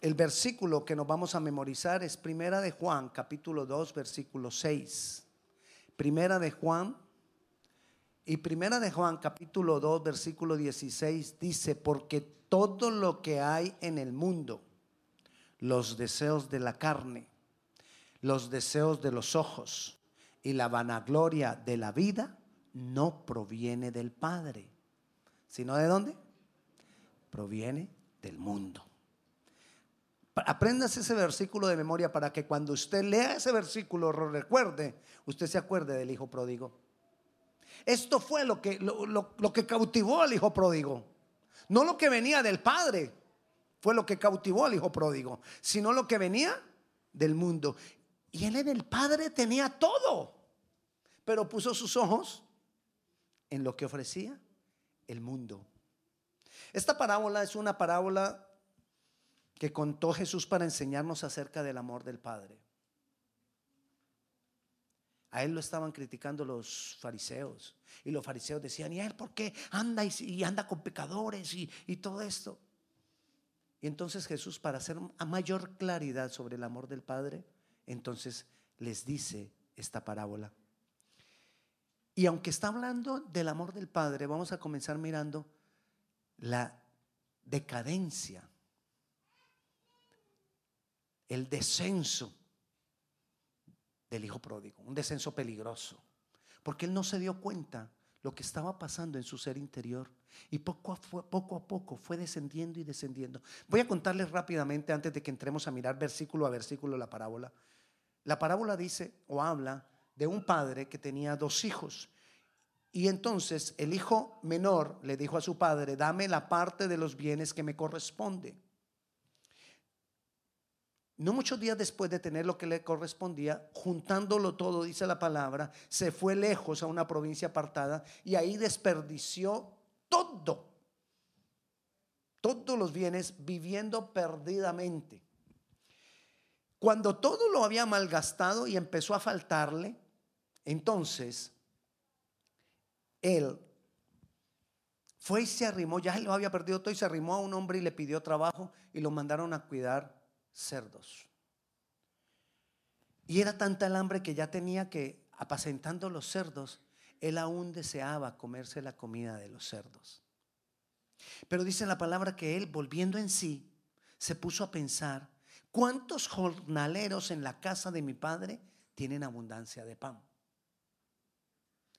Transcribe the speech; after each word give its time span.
el 0.00 0.14
versículo 0.14 0.84
que 0.84 0.94
nos 0.94 1.06
vamos 1.06 1.34
a 1.34 1.40
memorizar 1.40 2.04
es 2.04 2.16
Primera 2.16 2.60
de 2.60 2.70
Juan, 2.70 3.08
capítulo 3.08 3.66
2, 3.66 3.94
versículo 3.94 4.50
6. 4.50 5.24
Primera 5.96 6.38
de 6.38 6.52
Juan 6.52 6.96
y 8.24 8.36
Primera 8.36 8.78
de 8.78 8.92
Juan, 8.92 9.16
capítulo 9.16 9.80
2, 9.80 10.04
versículo 10.04 10.56
16 10.56 11.40
dice, 11.40 11.74
porque 11.74 12.20
todo 12.20 12.90
lo 12.90 13.22
que 13.22 13.40
hay 13.40 13.76
en 13.80 13.98
el 13.98 14.12
mundo, 14.12 14.62
los 15.58 15.96
deseos 15.96 16.48
de 16.48 16.60
la 16.60 16.74
carne, 16.74 17.26
los 18.20 18.50
deseos 18.50 19.02
de 19.02 19.10
los 19.10 19.34
ojos 19.34 19.98
y 20.44 20.52
la 20.52 20.68
vanagloria 20.68 21.56
de 21.56 21.76
la 21.76 21.90
vida, 21.90 22.38
no 22.72 23.26
proviene 23.26 23.90
del 23.90 24.12
Padre, 24.12 24.70
sino 25.48 25.74
de 25.74 25.86
dónde? 25.86 26.14
Proviene 27.30 27.88
del 28.22 28.38
mundo. 28.38 28.87
Aprendas 30.46 30.96
ese 30.96 31.14
versículo 31.14 31.66
de 31.66 31.76
memoria 31.76 32.12
para 32.12 32.32
que 32.32 32.46
cuando 32.46 32.72
usted 32.72 33.02
lea 33.02 33.36
ese 33.36 33.52
versículo 33.52 34.12
lo 34.12 34.30
recuerde, 34.30 34.94
usted 35.26 35.46
se 35.46 35.58
acuerde 35.58 35.96
del 35.96 36.10
hijo 36.10 36.26
pródigo. 36.26 36.72
Esto 37.84 38.20
fue 38.20 38.44
lo 38.44 38.60
que, 38.60 38.78
lo, 38.78 39.52
que 39.52 39.66
cautivó 39.66 40.22
al 40.22 40.32
hijo 40.32 40.52
pródigo. 40.52 41.04
No 41.68 41.84
lo 41.84 41.96
que 41.96 42.08
venía 42.08 42.42
del 42.42 42.60
padre 42.60 43.12
fue 43.80 43.94
lo 43.94 44.04
que 44.04 44.18
cautivó 44.18 44.66
al 44.66 44.74
hijo 44.74 44.90
pródigo, 44.90 45.40
sino 45.60 45.92
lo 45.92 46.06
que 46.06 46.18
venía 46.18 46.60
del 47.12 47.34
mundo. 47.34 47.76
Y 48.30 48.44
él 48.44 48.56
en 48.56 48.68
el 48.68 48.84
padre 48.84 49.30
tenía 49.30 49.68
todo, 49.70 50.34
pero 51.24 51.48
puso 51.48 51.74
sus 51.74 51.96
ojos 51.96 52.42
en 53.50 53.64
lo 53.64 53.76
que 53.76 53.86
ofrecía 53.86 54.38
el 55.06 55.20
mundo. 55.20 55.64
Esta 56.72 56.98
parábola 56.98 57.42
es 57.42 57.56
una 57.56 57.78
parábola 57.78 58.47
que 59.58 59.72
contó 59.72 60.12
Jesús 60.12 60.46
para 60.46 60.64
enseñarnos 60.64 61.24
acerca 61.24 61.62
del 61.62 61.78
amor 61.78 62.04
del 62.04 62.18
Padre. 62.18 62.58
A 65.30 65.44
él 65.44 65.52
lo 65.52 65.60
estaban 65.60 65.92
criticando 65.92 66.44
los 66.44 66.96
fariseos. 67.00 67.76
Y 68.04 68.10
los 68.10 68.24
fariseos 68.24 68.62
decían, 68.62 68.92
¿y 68.92 69.00
él 69.00 69.14
por 69.14 69.32
qué 69.32 69.52
anda 69.70 70.04
y, 70.04 70.42
anda 70.44 70.66
con 70.66 70.82
pecadores 70.82 71.52
y, 71.54 71.70
y 71.86 71.96
todo 71.96 72.22
esto? 72.22 72.58
Y 73.80 73.86
entonces 73.86 74.26
Jesús, 74.26 74.58
para 74.58 74.78
hacer 74.78 74.98
a 75.18 75.24
mayor 75.24 75.76
claridad 75.76 76.30
sobre 76.30 76.56
el 76.56 76.64
amor 76.64 76.88
del 76.88 77.02
Padre, 77.02 77.44
entonces 77.86 78.46
les 78.78 79.04
dice 79.04 79.52
esta 79.76 80.04
parábola. 80.04 80.52
Y 82.14 82.26
aunque 82.26 82.50
está 82.50 82.68
hablando 82.68 83.20
del 83.20 83.48
amor 83.48 83.72
del 83.72 83.88
Padre, 83.88 84.26
vamos 84.26 84.50
a 84.52 84.58
comenzar 84.58 84.98
mirando 84.98 85.46
la 86.38 86.82
decadencia 87.44 88.48
el 91.28 91.48
descenso 91.48 92.34
del 94.10 94.24
hijo 94.24 94.38
pródigo, 94.38 94.82
un 94.82 94.94
descenso 94.94 95.34
peligroso, 95.34 96.02
porque 96.62 96.86
él 96.86 96.94
no 96.94 97.04
se 97.04 97.18
dio 97.18 97.40
cuenta 97.40 97.90
lo 98.22 98.34
que 98.34 98.42
estaba 98.42 98.78
pasando 98.78 99.18
en 99.18 99.24
su 99.24 99.38
ser 99.38 99.56
interior 99.56 100.10
y 100.50 100.58
poco 100.58 100.92
a, 100.92 101.00
poco 101.00 101.96
fue 101.96 102.16
descendiendo 102.16 102.80
y 102.80 102.84
descendiendo. 102.84 103.42
Voy 103.68 103.80
a 103.80 103.88
contarles 103.88 104.30
rápidamente 104.30 104.92
antes 104.92 105.12
de 105.12 105.22
que 105.22 105.30
entremos 105.30 105.68
a 105.68 105.70
mirar 105.70 105.98
versículo 105.98 106.46
a 106.46 106.50
versículo 106.50 106.96
la 106.96 107.08
parábola. 107.08 107.52
La 108.24 108.38
parábola 108.38 108.76
dice 108.76 109.14
o 109.28 109.42
habla 109.42 109.86
de 110.14 110.26
un 110.26 110.44
padre 110.44 110.88
que 110.88 110.98
tenía 110.98 111.36
dos 111.36 111.64
hijos 111.64 112.08
y 112.92 113.08
entonces 113.08 113.74
el 113.78 113.94
hijo 113.94 114.40
menor 114.42 114.98
le 115.02 115.16
dijo 115.16 115.36
a 115.36 115.40
su 115.40 115.58
padre, 115.58 115.96
dame 115.96 116.26
la 116.26 116.48
parte 116.48 116.88
de 116.88 116.96
los 116.96 117.16
bienes 117.16 117.54
que 117.54 117.62
me 117.62 117.76
corresponde. 117.76 118.56
No 121.18 121.32
muchos 121.32 121.58
días 121.58 121.76
después 121.76 122.08
de 122.12 122.20
tener 122.20 122.46
lo 122.46 122.56
que 122.56 122.66
le 122.66 122.84
correspondía, 122.84 123.68
juntándolo 123.74 124.54
todo, 124.54 124.84
dice 124.84 125.04
la 125.04 125.18
palabra, 125.18 125.72
se 125.88 126.12
fue 126.12 126.36
lejos 126.36 126.84
a 126.84 126.86
una 126.86 127.08
provincia 127.08 127.48
apartada 127.48 128.04
y 128.24 128.36
ahí 128.36 128.56
desperdició 128.56 129.68
todo, 130.08 130.68
todos 132.40 132.78
los 132.78 132.92
bienes 132.92 133.34
viviendo 133.36 134.12
perdidamente. 134.12 135.20
Cuando 136.78 137.16
todo 137.16 137.50
lo 137.52 137.64
había 137.64 137.84
malgastado 137.84 138.68
y 138.68 138.76
empezó 138.76 139.12
a 139.12 139.20
faltarle, 139.20 139.96
entonces 140.64 141.52
él 143.20 143.58
fue 145.16 145.42
y 145.42 145.46
se 145.46 145.66
arrimó, 145.66 145.98
ya 145.98 146.16
él 146.16 146.22
lo 146.22 146.32
había 146.32 146.52
perdido 146.52 146.80
todo 146.80 146.92
y 146.92 146.96
se 146.96 147.04
arrimó 147.04 147.34
a 147.34 147.40
un 147.40 147.52
hombre 147.54 147.78
y 147.78 147.80
le 147.80 147.90
pidió 147.90 148.22
trabajo 148.22 148.70
y 148.92 149.00
lo 149.00 149.10
mandaron 149.10 149.52
a 149.52 149.66
cuidar 149.66 150.17
cerdos. 150.52 151.28
Y 153.26 153.40
era 153.40 153.58
tanta 153.58 153.86
el 153.86 153.96
hambre 153.96 154.22
que 154.22 154.34
ya 154.34 154.50
tenía 154.50 154.88
que, 154.88 155.26
apacentando 155.32 156.08
los 156.08 156.26
cerdos, 156.26 156.80
él 157.20 157.38
aún 157.38 157.72
deseaba 157.72 158.38
comerse 158.38 158.80
la 158.80 158.96
comida 158.96 159.36
de 159.36 159.48
los 159.48 159.68
cerdos. 159.68 160.22
Pero 161.48 161.64
dice 161.64 161.84
la 161.86 161.98
palabra 161.98 162.36
que 162.36 162.56
él, 162.56 162.66
volviendo 162.66 163.18
en 163.18 163.28
sí, 163.28 163.70
se 164.16 164.34
puso 164.34 164.64
a 164.64 164.70
pensar, 164.70 165.28
¿cuántos 165.70 166.28
jornaleros 166.28 167.30
en 167.30 167.42
la 167.42 167.60
casa 167.60 167.90
de 167.90 168.02
mi 168.02 168.14
padre 168.14 168.60
tienen 168.94 169.22
abundancia 169.22 169.84
de 169.84 169.96
pan? 169.96 170.22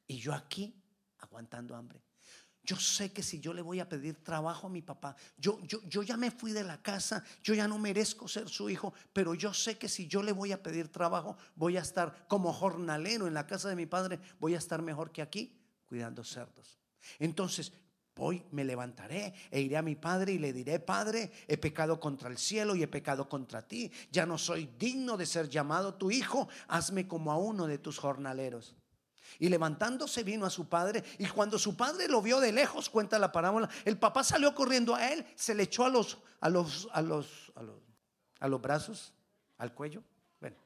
Y 0.07 0.17
yo 0.17 0.33
aquí 0.33 0.81
aguantando 1.19 1.75
hambre. 1.75 2.01
Yo 2.63 2.75
sé 2.75 3.11
que 3.11 3.23
si 3.23 3.39
yo 3.39 3.53
le 3.53 3.61
voy 3.61 3.79
a 3.79 3.89
pedir 3.89 4.23
trabajo 4.23 4.67
a 4.67 4.69
mi 4.69 4.81
papá, 4.81 5.15
yo, 5.37 5.59
yo, 5.63 5.81
yo 5.87 6.03
ya 6.03 6.17
me 6.17 6.29
fui 6.29 6.51
de 6.51 6.63
la 6.63 6.81
casa, 6.81 7.23
yo 7.41 7.53
ya 7.53 7.67
no 7.67 7.79
merezco 7.79 8.27
ser 8.27 8.47
su 8.49 8.69
hijo, 8.69 8.93
pero 9.13 9.33
yo 9.33 9.53
sé 9.53 9.77
que 9.77 9.89
si 9.89 10.07
yo 10.07 10.21
le 10.21 10.31
voy 10.31 10.51
a 10.51 10.61
pedir 10.61 10.89
trabajo, 10.89 11.37
voy 11.55 11.77
a 11.77 11.81
estar 11.81 12.27
como 12.27 12.53
jornalero 12.53 13.27
en 13.27 13.33
la 13.33 13.47
casa 13.47 13.69
de 13.69 13.75
mi 13.75 13.85
padre, 13.85 14.19
voy 14.39 14.55
a 14.55 14.59
estar 14.59 14.81
mejor 14.81 15.11
que 15.11 15.21
aquí 15.21 15.57
cuidando 15.87 16.23
cerdos. 16.23 16.77
Entonces, 17.17 17.71
Hoy 18.21 18.43
me 18.51 18.65
levantaré 18.65 19.33
e 19.49 19.61
iré 19.61 19.77
a 19.77 19.81
mi 19.81 19.95
padre 19.95 20.33
y 20.33 20.39
le 20.39 20.51
diré, 20.51 20.79
Padre, 20.79 21.31
he 21.47 21.57
pecado 21.57 22.01
contra 22.01 22.29
el 22.29 22.37
cielo 22.37 22.75
y 22.75 22.83
he 22.83 22.87
pecado 22.87 23.29
contra 23.29 23.65
ti. 23.65 23.89
Ya 24.11 24.25
no 24.25 24.37
soy 24.37 24.69
digno 24.77 25.15
de 25.15 25.25
ser 25.25 25.47
llamado 25.47 25.93
tu 25.93 26.11
hijo. 26.11 26.49
Hazme 26.67 27.07
como 27.07 27.31
a 27.31 27.37
uno 27.37 27.65
de 27.65 27.77
tus 27.77 27.97
jornaleros. 27.97 28.75
Y 29.37 29.49
levantándose 29.49 30.23
vino 30.23 30.45
a 30.45 30.49
su 30.49 30.67
padre. 30.67 31.03
Y 31.17 31.27
cuando 31.27 31.59
su 31.59 31.75
padre 31.77 32.07
lo 32.07 32.21
vio 32.21 32.39
de 32.39 32.51
lejos, 32.51 32.89
cuenta 32.89 33.19
la 33.19 33.31
parábola, 33.31 33.69
el 33.85 33.99
papá 33.99 34.23
salió 34.23 34.55
corriendo 34.55 34.95
a 34.95 35.11
él, 35.11 35.25
se 35.35 35.53
le 35.53 35.63
echó 35.63 35.85
a 35.85 35.89
los, 35.89 36.17
a 36.39 36.49
los, 36.49 36.87
a 36.93 37.01
los, 37.01 37.51
a 37.55 37.63
los, 37.63 37.75
a 38.39 38.47
los 38.47 38.61
brazos, 38.61 39.13
al 39.57 39.73
cuello. 39.73 40.03
Bueno, 40.39 40.57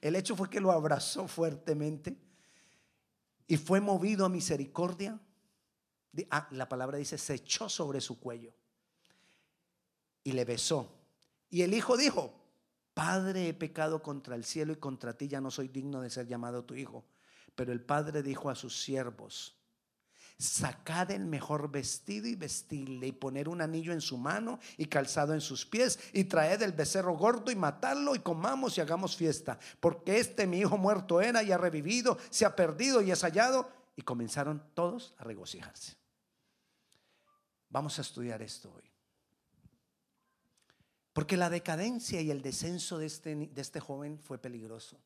el 0.00 0.16
hecho 0.16 0.36
fue 0.36 0.50
que 0.50 0.60
lo 0.60 0.72
abrazó 0.72 1.26
fuertemente 1.26 2.16
y 3.46 3.56
fue 3.56 3.80
movido 3.80 4.26
a 4.26 4.28
misericordia. 4.28 5.18
Ah, 6.30 6.48
la 6.50 6.68
palabra 6.68 6.98
dice, 6.98 7.16
se 7.16 7.34
echó 7.34 7.68
sobre 7.68 8.00
su 8.00 8.18
cuello 8.20 8.52
y 10.24 10.32
le 10.32 10.44
besó. 10.44 10.92
Y 11.50 11.62
el 11.62 11.74
hijo 11.74 11.96
dijo, 11.96 12.40
Padre, 12.94 13.48
he 13.48 13.54
pecado 13.54 14.02
contra 14.02 14.34
el 14.34 14.44
cielo 14.44 14.72
y 14.72 14.76
contra 14.76 15.16
ti, 15.16 15.28
ya 15.28 15.40
no 15.40 15.50
soy 15.50 15.68
digno 15.68 16.00
de 16.00 16.10
ser 16.10 16.26
llamado 16.26 16.64
tu 16.64 16.74
hijo. 16.74 17.04
Pero 17.60 17.74
el 17.74 17.82
padre 17.82 18.22
dijo 18.22 18.48
a 18.48 18.54
sus 18.54 18.80
siervos, 18.82 19.54
sacad 20.38 21.10
el 21.10 21.26
mejor 21.26 21.70
vestido 21.70 22.26
y 22.26 22.34
vestirle 22.34 23.08
y 23.08 23.12
poner 23.12 23.50
un 23.50 23.60
anillo 23.60 23.92
en 23.92 24.00
su 24.00 24.16
mano 24.16 24.58
y 24.78 24.86
calzado 24.86 25.34
en 25.34 25.42
sus 25.42 25.66
pies 25.66 25.98
y 26.14 26.24
traed 26.24 26.62
el 26.62 26.72
becerro 26.72 27.14
gordo 27.18 27.50
y 27.50 27.56
matadlo 27.56 28.14
y 28.14 28.20
comamos 28.20 28.78
y 28.78 28.80
hagamos 28.80 29.14
fiesta, 29.14 29.58
porque 29.78 30.18
este 30.18 30.46
mi 30.46 30.60
hijo 30.60 30.78
muerto 30.78 31.20
era 31.20 31.42
y 31.42 31.52
ha 31.52 31.58
revivido, 31.58 32.16
se 32.30 32.46
ha 32.46 32.56
perdido 32.56 33.02
y 33.02 33.10
es 33.10 33.20
hallado. 33.20 33.70
Y 33.94 34.00
comenzaron 34.00 34.62
todos 34.72 35.12
a 35.18 35.24
regocijarse. 35.24 35.98
Vamos 37.68 37.98
a 37.98 38.00
estudiar 38.00 38.40
esto 38.40 38.72
hoy. 38.72 38.90
Porque 41.12 41.36
la 41.36 41.50
decadencia 41.50 42.22
y 42.22 42.30
el 42.30 42.40
descenso 42.40 42.96
de 42.96 43.04
este, 43.04 43.34
de 43.34 43.60
este 43.60 43.80
joven 43.80 44.18
fue 44.18 44.38
peligroso. 44.38 44.98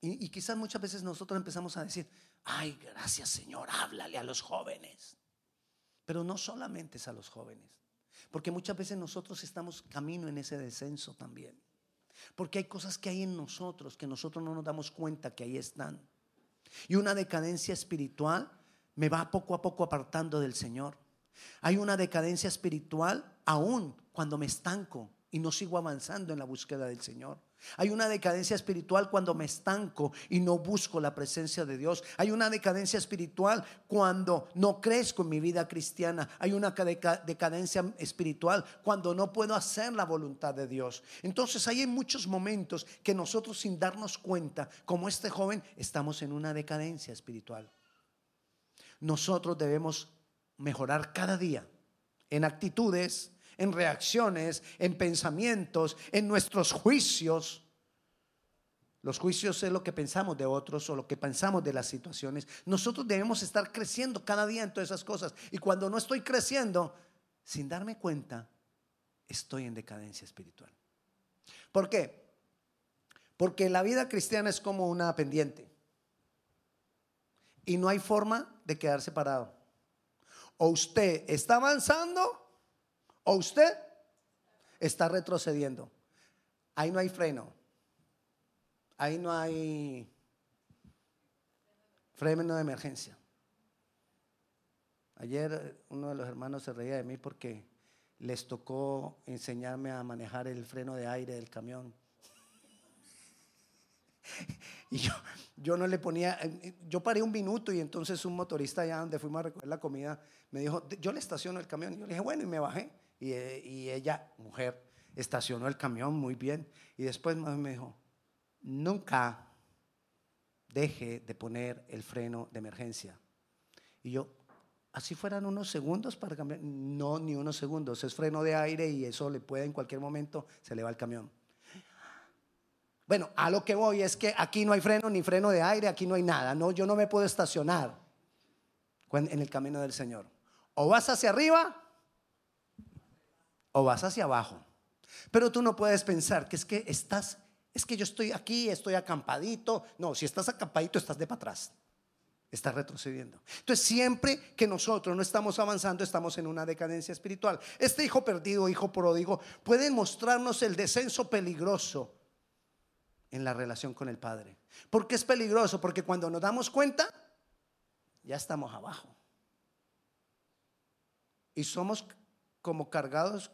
Y, 0.00 0.28
quizás 0.28 0.56
muchas 0.56 0.80
veces 0.80 1.02
nosotros 1.02 1.36
empezamos 1.36 1.76
a 1.76 1.84
decir, 1.84 2.08
ay, 2.44 2.78
gracias 2.80 3.28
Señor, 3.30 3.68
háblale 3.70 4.16
a 4.16 4.22
los 4.22 4.40
jóvenes. 4.40 5.16
Pero 6.04 6.22
no 6.22 6.38
solamente 6.38 6.98
es 6.98 7.08
a 7.08 7.12
los 7.12 7.28
jóvenes, 7.28 7.68
porque 8.30 8.50
muchas 8.50 8.76
veces 8.76 8.96
nosotros 8.96 9.42
estamos 9.42 9.82
camino 9.82 10.28
en 10.28 10.38
ese 10.38 10.56
descenso 10.56 11.14
también. 11.14 11.60
Porque 12.34 12.58
hay 12.58 12.64
cosas 12.64 12.98
que 12.98 13.08
hay 13.08 13.22
en 13.22 13.36
nosotros 13.36 13.96
que 13.96 14.06
nosotros 14.06 14.44
no 14.44 14.54
nos 14.54 14.64
damos 14.64 14.90
cuenta 14.90 15.34
que 15.34 15.44
ahí 15.44 15.56
están. 15.56 16.00
Y 16.86 16.96
una 16.96 17.14
decadencia 17.14 17.74
espiritual 17.74 18.50
me 18.94 19.08
va 19.08 19.30
poco 19.30 19.54
a 19.54 19.62
poco 19.62 19.84
apartando 19.84 20.40
del 20.40 20.54
Señor. 20.54 20.96
Hay 21.60 21.76
una 21.76 21.96
decadencia 21.96 22.48
espiritual 22.48 23.38
aún 23.44 23.94
cuando 24.12 24.38
me 24.38 24.46
estanco 24.46 25.10
y 25.30 25.38
no 25.38 25.52
sigo 25.52 25.78
avanzando 25.78 26.32
en 26.32 26.38
la 26.38 26.44
búsqueda 26.44 26.86
del 26.86 27.00
Señor. 27.00 27.38
Hay 27.76 27.90
una 27.90 28.08
decadencia 28.08 28.54
espiritual 28.56 29.10
cuando 29.10 29.34
me 29.34 29.44
estanco 29.44 30.12
y 30.28 30.40
no 30.40 30.58
busco 30.58 31.00
la 31.00 31.14
presencia 31.14 31.64
de 31.64 31.76
Dios. 31.76 32.02
Hay 32.16 32.30
una 32.30 32.50
decadencia 32.50 32.98
espiritual 32.98 33.64
cuando 33.86 34.48
no 34.54 34.80
crezco 34.80 35.22
en 35.22 35.28
mi 35.28 35.40
vida 35.40 35.66
cristiana. 35.66 36.28
Hay 36.38 36.52
una 36.52 36.70
decadencia 36.70 37.84
espiritual 37.98 38.64
cuando 38.82 39.14
no 39.14 39.32
puedo 39.32 39.54
hacer 39.54 39.92
la 39.92 40.04
voluntad 40.04 40.54
de 40.54 40.66
Dios. 40.66 41.02
Entonces 41.22 41.66
hay 41.68 41.86
muchos 41.86 42.26
momentos 42.26 42.86
que 43.02 43.14
nosotros 43.14 43.58
sin 43.58 43.78
darnos 43.78 44.18
cuenta, 44.18 44.68
como 44.84 45.08
este 45.08 45.30
joven, 45.30 45.62
estamos 45.76 46.22
en 46.22 46.32
una 46.32 46.54
decadencia 46.54 47.12
espiritual. 47.12 47.70
Nosotros 49.00 49.56
debemos 49.58 50.08
mejorar 50.56 51.12
cada 51.12 51.36
día 51.36 51.66
en 52.30 52.44
actitudes, 52.44 53.32
en 53.58 53.72
reacciones, 53.72 54.62
en 54.78 54.96
pensamientos, 54.96 55.96
en 56.12 56.26
nuestros 56.26 56.72
juicios. 56.72 57.64
Los 59.02 59.18
juicios 59.18 59.62
es 59.62 59.70
lo 59.70 59.82
que 59.82 59.92
pensamos 59.92 60.36
de 60.38 60.46
otros 60.46 60.88
o 60.88 60.96
lo 60.96 61.06
que 61.06 61.16
pensamos 61.16 61.62
de 61.62 61.72
las 61.72 61.86
situaciones. 61.86 62.46
Nosotros 62.64 63.06
debemos 63.06 63.42
estar 63.42 63.70
creciendo 63.72 64.24
cada 64.24 64.46
día 64.46 64.62
en 64.62 64.72
todas 64.72 64.88
esas 64.88 65.04
cosas. 65.04 65.34
Y 65.50 65.58
cuando 65.58 65.90
no 65.90 65.98
estoy 65.98 66.22
creciendo, 66.22 66.94
sin 67.44 67.68
darme 67.68 67.98
cuenta, 67.98 68.48
estoy 69.28 69.64
en 69.64 69.74
decadencia 69.74 70.24
espiritual. 70.24 70.72
¿Por 71.72 71.88
qué? 71.88 72.28
Porque 73.36 73.68
la 73.68 73.82
vida 73.82 74.08
cristiana 74.08 74.50
es 74.50 74.60
como 74.60 74.88
una 74.88 75.14
pendiente. 75.14 75.68
Y 77.64 77.76
no 77.76 77.88
hay 77.88 77.98
forma 77.98 78.60
de 78.64 78.78
quedar 78.78 79.00
separado. 79.00 79.52
O 80.56 80.68
usted 80.68 81.24
está 81.28 81.56
avanzando 81.56 82.47
o 83.28 83.34
usted 83.34 83.76
está 84.80 85.06
retrocediendo. 85.06 85.90
Ahí 86.74 86.90
no 86.90 86.98
hay 86.98 87.10
freno. 87.10 87.52
Ahí 88.96 89.18
no 89.18 89.30
hay 89.30 90.10
freno 92.14 92.54
de 92.54 92.60
emergencia. 92.62 93.18
Ayer 95.16 95.84
uno 95.90 96.08
de 96.08 96.14
los 96.14 96.26
hermanos 96.26 96.62
se 96.62 96.72
reía 96.72 96.96
de 96.96 97.04
mí 97.04 97.18
porque 97.18 97.66
les 98.20 98.48
tocó 98.48 99.18
enseñarme 99.26 99.90
a 99.90 100.02
manejar 100.02 100.48
el 100.48 100.64
freno 100.64 100.94
de 100.94 101.06
aire 101.06 101.34
del 101.34 101.50
camión. 101.50 101.92
Y 104.90 104.96
yo, 104.96 105.12
yo 105.54 105.76
no 105.76 105.86
le 105.86 105.98
ponía, 105.98 106.40
yo 106.88 107.02
paré 107.02 107.20
un 107.20 107.30
minuto 107.30 107.70
y 107.74 107.80
entonces 107.80 108.24
un 108.24 108.34
motorista 108.34 108.80
allá 108.80 109.00
donde 109.00 109.18
fuimos 109.18 109.40
a 109.40 109.42
recoger 109.42 109.68
la 109.68 109.78
comida 109.78 110.18
me 110.50 110.60
dijo, 110.60 110.88
yo 110.98 111.12
le 111.12 111.18
estaciono 111.18 111.60
el 111.60 111.66
camión. 111.66 111.92
Y 111.92 111.96
yo 111.98 112.06
le 112.06 112.14
dije, 112.14 112.20
bueno, 112.22 112.42
y 112.42 112.46
me 112.46 112.58
bajé. 112.58 112.90
Eh, 113.20 113.62
y, 113.64 113.90
ella, 113.90 114.32
mujer, 114.38 114.90
estacionó 115.16 115.66
el 115.68 115.76
camión 115.76 116.14
muy 116.14 116.34
bien. 116.34 116.68
Y 116.96 117.04
después 117.04 117.36
me 117.36 117.70
dijo, 117.70 117.96
nunca 118.62 119.48
deje 120.72 121.20
de 121.20 121.34
poner 121.34 121.84
el 121.88 122.02
freno 122.02 122.48
de 122.52 122.58
emergencia. 122.58 123.18
Y 124.02 124.12
yo, 124.12 124.28
así 124.92 125.14
fueran 125.14 125.46
unos 125.46 125.70
segundos 125.70 126.16
para 126.16 126.36
cambiar. 126.36 126.60
No, 126.62 127.18
ni 127.18 127.34
unos 127.34 127.56
segundos. 127.56 128.04
Es 128.04 128.14
freno 128.14 128.42
de 128.42 128.54
aire 128.54 128.88
y 128.88 129.04
eso 129.04 129.30
le 129.30 129.40
puede 129.40 129.64
en 129.64 129.72
cualquier 129.72 130.00
momento, 130.00 130.46
se 130.62 130.74
le 130.74 130.82
va 130.82 130.90
el 130.90 130.96
camión. 130.96 131.30
Bueno, 133.06 133.30
a 133.36 133.48
lo 133.48 133.64
que 133.64 133.74
voy 133.74 134.02
es 134.02 134.18
que 134.18 134.34
aquí 134.36 134.66
no 134.66 134.72
hay 134.72 134.82
freno 134.82 135.08
ni 135.08 135.22
freno 135.22 135.48
de 135.48 135.62
aire, 135.62 135.88
aquí 135.88 136.06
no 136.06 136.14
hay 136.14 136.22
nada. 136.22 136.54
No, 136.54 136.72
yo 136.72 136.84
no 136.84 136.94
me 136.94 137.06
puedo 137.06 137.24
estacionar 137.24 137.98
en 139.12 139.40
el 139.40 139.48
camino 139.48 139.80
del 139.80 139.94
Señor. 139.94 140.26
O 140.74 140.88
vas 140.88 141.08
hacia 141.08 141.30
arriba 141.30 141.87
o 143.78 143.84
vas 143.84 144.02
hacia 144.02 144.24
abajo. 144.24 144.64
Pero 145.30 145.52
tú 145.52 145.62
no 145.62 145.76
puedes 145.76 146.02
pensar 146.02 146.48
que 146.48 146.56
es 146.56 146.64
que 146.64 146.82
estás, 146.86 147.38
es 147.72 147.86
que 147.86 147.96
yo 147.96 148.02
estoy 148.02 148.32
aquí, 148.32 148.68
estoy 148.68 148.94
acampadito. 148.94 149.84
No, 149.98 150.14
si 150.14 150.24
estás 150.24 150.48
acampadito, 150.48 150.98
estás 150.98 151.16
de 151.16 151.26
para 151.26 151.36
atrás. 151.36 151.72
Estás 152.50 152.74
retrocediendo. 152.74 153.40
Entonces, 153.60 153.86
siempre 153.86 154.54
que 154.56 154.66
nosotros 154.66 155.14
no 155.14 155.22
estamos 155.22 155.58
avanzando, 155.58 156.02
estamos 156.02 156.38
en 156.38 156.46
una 156.46 156.66
decadencia 156.66 157.12
espiritual. 157.12 157.60
Este 157.78 158.04
hijo 158.04 158.24
perdido, 158.24 158.68
hijo 158.68 158.90
pródigo, 158.90 159.40
puede 159.62 159.90
mostrarnos 159.90 160.62
el 160.62 160.74
descenso 160.74 161.30
peligroso 161.30 162.14
en 163.30 163.44
la 163.44 163.54
relación 163.54 163.94
con 163.94 164.08
el 164.08 164.18
Padre. 164.18 164.58
¿Por 164.90 165.06
qué 165.06 165.14
es 165.14 165.24
peligroso? 165.24 165.80
Porque 165.80 166.02
cuando 166.02 166.30
nos 166.30 166.40
damos 166.40 166.68
cuenta, 166.68 167.06
ya 168.24 168.36
estamos 168.36 168.74
abajo. 168.74 169.14
Y 171.54 171.62
somos 171.64 172.06
como 172.62 172.90
cargados 172.90 173.50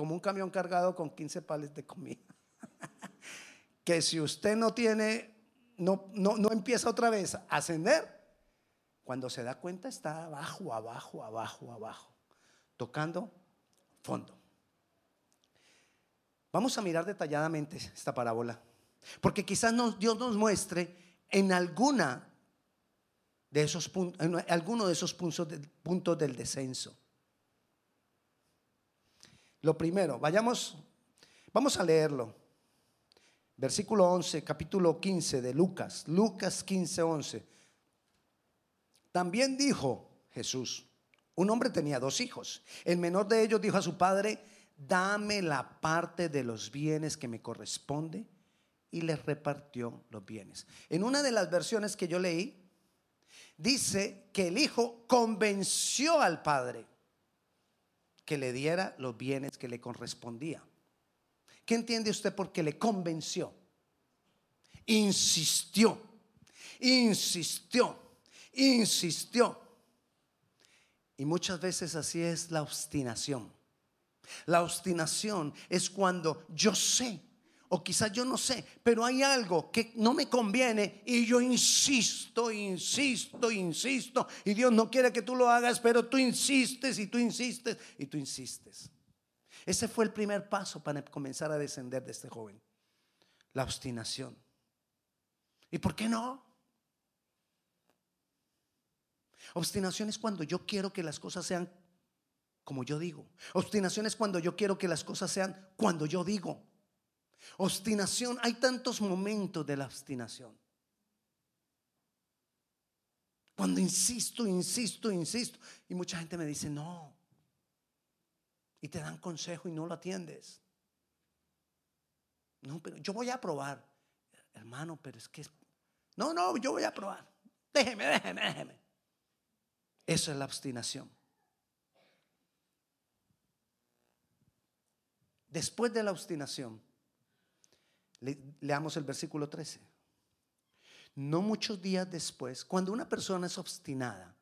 como 0.00 0.14
un 0.14 0.20
camión 0.20 0.48
cargado 0.48 0.96
con 0.96 1.10
15 1.10 1.42
pales 1.42 1.74
de 1.74 1.84
comida. 1.84 2.24
que 3.84 4.00
si 4.00 4.18
usted 4.18 4.56
no 4.56 4.72
tiene, 4.72 5.36
no, 5.76 6.08
no, 6.14 6.38
no 6.38 6.52
empieza 6.52 6.88
otra 6.88 7.10
vez 7.10 7.34
a 7.34 7.44
ascender, 7.50 8.08
cuando 9.04 9.28
se 9.28 9.42
da 9.42 9.60
cuenta 9.60 9.90
está 9.90 10.24
abajo, 10.24 10.72
abajo, 10.72 11.22
abajo, 11.22 11.70
abajo, 11.70 12.14
tocando 12.78 13.30
fondo. 14.00 14.34
Vamos 16.50 16.78
a 16.78 16.80
mirar 16.80 17.04
detalladamente 17.04 17.76
esta 17.76 18.14
parábola, 18.14 18.58
porque 19.20 19.44
quizás 19.44 19.74
Dios 19.98 20.18
nos 20.18 20.34
muestre 20.34 20.96
en 21.28 21.52
alguna 21.52 22.26
de 23.50 23.64
esos 23.64 23.90
en 24.18 24.42
alguno 24.48 24.86
de 24.86 24.94
esos 24.94 25.12
puntos 25.12 26.16
del 26.16 26.36
descenso. 26.36 26.96
Lo 29.62 29.76
primero, 29.76 30.18
vayamos, 30.18 30.76
vamos 31.52 31.76
a 31.76 31.84
leerlo. 31.84 32.34
Versículo 33.56 34.10
11, 34.10 34.42
capítulo 34.42 34.98
15 34.98 35.42
de 35.42 35.52
Lucas, 35.52 36.08
Lucas 36.08 36.64
15, 36.64 37.02
11. 37.02 37.46
También 39.12 39.58
dijo 39.58 40.08
Jesús, 40.30 40.86
un 41.34 41.50
hombre 41.50 41.68
tenía 41.68 42.00
dos 42.00 42.22
hijos. 42.22 42.62
El 42.84 42.96
menor 42.96 43.28
de 43.28 43.42
ellos 43.42 43.60
dijo 43.60 43.76
a 43.76 43.82
su 43.82 43.98
padre, 43.98 44.42
dame 44.76 45.42
la 45.42 45.78
parte 45.80 46.30
de 46.30 46.42
los 46.42 46.70
bienes 46.70 47.18
que 47.18 47.28
me 47.28 47.42
corresponde 47.42 48.26
y 48.90 49.02
les 49.02 49.24
repartió 49.26 50.04
los 50.08 50.24
bienes. 50.24 50.66
En 50.88 51.04
una 51.04 51.22
de 51.22 51.32
las 51.32 51.50
versiones 51.50 51.96
que 51.96 52.08
yo 52.08 52.18
leí, 52.18 52.66
dice 53.58 54.30
que 54.32 54.48
el 54.48 54.56
hijo 54.56 55.04
convenció 55.06 56.18
al 56.20 56.42
padre 56.42 56.86
que 58.30 58.38
le 58.38 58.52
diera 58.52 58.94
los 58.98 59.18
bienes 59.18 59.58
que 59.58 59.66
le 59.66 59.80
correspondían. 59.80 60.62
¿Qué 61.66 61.74
entiende 61.74 62.12
usted 62.12 62.32
porque 62.32 62.62
le 62.62 62.78
convenció? 62.78 63.52
Insistió, 64.86 66.00
insistió, 66.78 67.98
insistió. 68.52 69.60
Y 71.16 71.24
muchas 71.24 71.60
veces 71.60 71.96
así 71.96 72.22
es 72.22 72.52
la 72.52 72.62
obstinación. 72.62 73.52
La 74.46 74.62
obstinación 74.62 75.52
es 75.68 75.90
cuando 75.90 76.46
yo 76.54 76.72
sé 76.72 77.20
o 77.72 77.84
quizás 77.84 78.10
yo 78.10 78.24
no 78.24 78.36
sé, 78.36 78.64
pero 78.82 79.04
hay 79.04 79.22
algo 79.22 79.70
que 79.70 79.92
no 79.94 80.12
me 80.12 80.28
conviene 80.28 81.02
y 81.06 81.24
yo 81.24 81.40
insisto, 81.40 82.50
insisto, 82.50 83.48
insisto, 83.50 84.26
y 84.44 84.54
Dios 84.54 84.72
no 84.72 84.90
quiere 84.90 85.12
que 85.12 85.22
tú 85.22 85.36
lo 85.36 85.48
hagas, 85.48 85.78
pero 85.78 86.06
tú 86.06 86.18
insistes 86.18 86.98
y 86.98 87.06
tú 87.06 87.18
insistes 87.18 87.76
y 87.96 88.06
tú 88.06 88.16
insistes. 88.16 88.90
Ese 89.64 89.86
fue 89.86 90.04
el 90.04 90.12
primer 90.12 90.48
paso 90.48 90.82
para 90.82 91.04
comenzar 91.04 91.52
a 91.52 91.58
descender 91.58 92.04
de 92.04 92.10
este 92.10 92.28
joven, 92.28 92.60
la 93.52 93.62
obstinación. 93.62 94.36
¿Y 95.70 95.78
por 95.78 95.94
qué 95.94 96.08
no? 96.08 96.44
Obstinación 99.54 100.08
es 100.08 100.18
cuando 100.18 100.42
yo 100.42 100.66
quiero 100.66 100.92
que 100.92 101.04
las 101.04 101.20
cosas 101.20 101.46
sean 101.46 101.70
como 102.64 102.82
yo 102.82 102.98
digo. 102.98 103.28
Obstinación 103.52 104.06
es 104.06 104.16
cuando 104.16 104.40
yo 104.40 104.56
quiero 104.56 104.76
que 104.76 104.88
las 104.88 105.04
cosas 105.04 105.30
sean 105.30 105.68
cuando 105.76 106.06
yo 106.06 106.24
digo. 106.24 106.69
Obstinación, 107.58 108.38
hay 108.42 108.54
tantos 108.54 109.00
momentos 109.00 109.66
de 109.66 109.76
la 109.76 109.86
obstinación. 109.86 110.56
Cuando 113.54 113.80
insisto, 113.80 114.46
insisto, 114.46 115.12
insisto. 115.12 115.58
Y 115.88 115.94
mucha 115.94 116.18
gente 116.18 116.38
me 116.38 116.46
dice, 116.46 116.70
no. 116.70 117.14
Y 118.80 118.88
te 118.88 119.00
dan 119.00 119.18
consejo 119.18 119.68
y 119.68 119.72
no 119.72 119.86
lo 119.86 119.94
atiendes. 119.94 120.62
No, 122.62 122.80
pero 122.80 122.96
yo 122.96 123.12
voy 123.12 123.30
a 123.30 123.40
probar. 123.40 123.86
Hermano, 124.54 124.96
pero 124.96 125.18
es 125.18 125.28
que... 125.28 125.44
No, 126.16 126.32
no, 126.32 126.56
yo 126.56 126.72
voy 126.72 126.84
a 126.84 126.92
probar. 126.92 127.26
Déjeme, 127.72 128.06
déjeme, 128.06 128.40
déjeme. 128.40 128.80
Eso 130.06 130.32
es 130.32 130.38
la 130.38 130.44
obstinación. 130.44 131.10
Después 135.48 135.92
de 135.92 136.02
la 136.02 136.12
obstinación, 136.12 136.80
leamos 138.20 138.96
el 138.96 139.04
versículo 139.04 139.48
13. 139.48 139.80
No 141.16 141.42
muchos 141.42 141.80
días 141.80 142.10
después, 142.10 142.64
cuando 142.64 142.92
una 142.92 143.08
persona 143.08 143.46
es 143.46 143.58
obstinada, 143.58 144.34